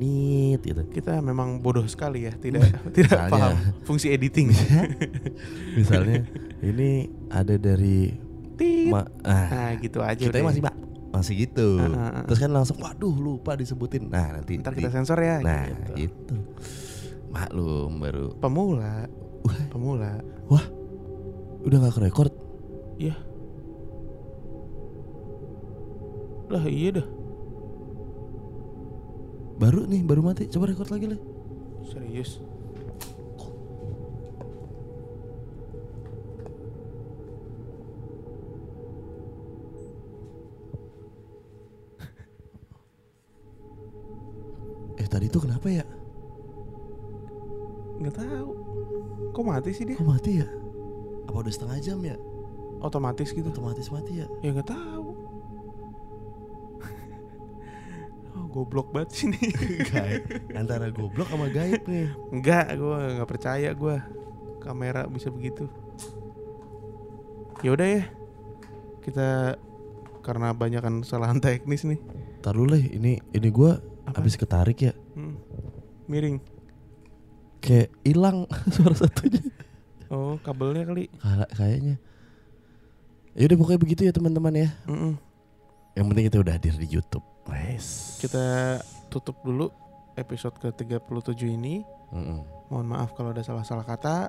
Nit 0.00 0.60
gitu. 0.62 0.80
Kita 0.88 1.20
memang 1.20 1.60
bodoh 1.60 1.84
sekali 1.84 2.24
ya, 2.24 2.32
tidak 2.32 2.64
tidak 2.96 3.20
Misalnya. 3.20 3.30
paham 3.30 3.52
fungsi 3.84 4.08
editing. 4.08 4.48
Misalnya 5.78 6.24
ini 6.58 6.90
ada 7.28 7.54
dari 7.54 8.16
Tit. 8.56 8.88
ma 8.88 9.04
ah, 9.22 9.48
Nah 9.48 9.70
gitu 9.76 10.00
aja. 10.00 10.16
kita 10.18 10.32
deh. 10.34 10.44
masih 10.44 10.60
Pak, 10.60 10.74
masih 11.12 11.34
gitu. 11.38 11.76
Ah, 11.76 11.84
ah, 11.86 12.10
ah. 12.16 12.24
Terus 12.24 12.40
kan 12.40 12.50
langsung 12.50 12.80
waduh 12.80 13.12
lupa 13.12 13.52
disebutin. 13.54 14.08
Nah, 14.08 14.40
nanti 14.40 14.56
Ntar 14.56 14.72
di- 14.72 14.80
kita 14.80 14.88
sensor 14.90 15.20
ya. 15.20 15.36
Nah, 15.38 15.68
gitu. 15.68 16.08
gitu. 16.08 16.36
Maklum 17.28 18.00
baru. 18.00 18.32
Pemula, 18.36 19.04
Wah, 19.40 19.60
pemula. 19.68 20.12
udah 21.60 21.76
gak 21.78 21.94
kerekord. 21.94 22.32
Lah 26.50 26.66
iya 26.66 26.98
dah. 26.98 27.06
Baru 29.60 29.84
nih, 29.84 30.00
baru 30.00 30.24
mati. 30.24 30.48
Coba 30.48 30.72
rekord 30.72 30.88
lagi 30.88 31.12
lah. 31.12 31.20
Serius. 31.84 32.40
Eh 44.96 45.04
tadi 45.04 45.28
tuh 45.28 45.44
kenapa 45.44 45.68
ya? 45.68 45.84
Nggak 48.00 48.16
tahu. 48.16 48.50
Kok 49.36 49.44
mati 49.44 49.76
sih 49.76 49.84
dia? 49.84 50.00
Kok 50.00 50.08
mati 50.08 50.40
ya? 50.40 50.48
Apa 51.28 51.36
udah 51.44 51.52
setengah 51.52 51.78
jam 51.84 52.00
ya? 52.00 52.16
Otomatis 52.80 53.28
gitu. 53.36 53.52
Otomatis 53.52 53.92
mati 53.92 54.24
ya? 54.24 54.26
Ya 54.40 54.56
nggak 54.56 54.72
tahu. 54.72 54.99
Goblok 58.50 58.90
banget. 58.90 59.30
Gaib. 59.94 60.22
Antara 60.52 60.90
goblok 60.90 61.30
sama 61.30 61.46
gaib 61.48 61.86
nih. 61.86 62.10
Enggak, 62.34 62.74
gue 62.74 62.96
nggak 63.16 63.30
percaya 63.30 63.70
gue 63.70 63.96
kamera 64.60 65.08
bisa 65.08 65.32
begitu. 65.32 65.66
Ya 67.60 67.72
udah 67.76 67.88
ya, 67.88 68.02
kita 69.04 69.56
karena 70.20 70.52
banyak 70.52 70.80
kan 70.80 70.94
kesalahan 71.04 71.40
teknis 71.40 71.84
nih. 71.84 72.00
Ntar 72.40 72.56
dulu 72.56 72.76
lah, 72.76 72.80
ini 72.80 73.20
ini 73.36 73.48
gua 73.52 73.80
Apa? 74.08 74.20
habis 74.20 74.36
ketarik 74.36 74.78
ya. 74.80 74.92
Hmm. 75.16 75.36
Miring. 76.08 76.40
Kayak 77.60 77.92
hilang 78.04 78.48
suara 78.74 78.96
satunya. 78.96 79.44
Oh, 80.08 80.40
kabelnya 80.40 80.88
kali. 80.88 81.12
Kayaknya. 81.52 81.96
Ya 83.36 83.44
udah 83.46 83.56
pokoknya 83.60 83.80
begitu 83.80 84.02
ya 84.08 84.12
teman-teman 84.12 84.54
ya. 84.56 84.68
Mm-mm. 84.90 85.14
Yang 85.94 86.06
penting 86.10 86.24
kita 86.32 86.38
udah 86.42 86.52
hadir 86.56 86.74
di 86.74 86.88
YouTube. 86.88 87.22
Nice. 87.48 88.20
Kita 88.20 88.78
tutup 89.08 89.40
dulu 89.40 89.72
episode 90.18 90.56
ke-37 90.60 91.40
ini. 91.48 91.86
Mm-mm. 92.10 92.42
Mohon 92.68 92.86
maaf 92.90 93.14
kalau 93.14 93.30
ada 93.32 93.40
salah-salah 93.40 93.86
kata 93.86 94.28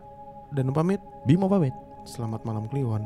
dan 0.54 0.71
pamit. 0.71 1.02
Bimo 1.28 1.50
pamit. 1.52 1.74
Selamat 2.06 2.41
malam 2.45 2.65
Kliwon. 2.69 3.06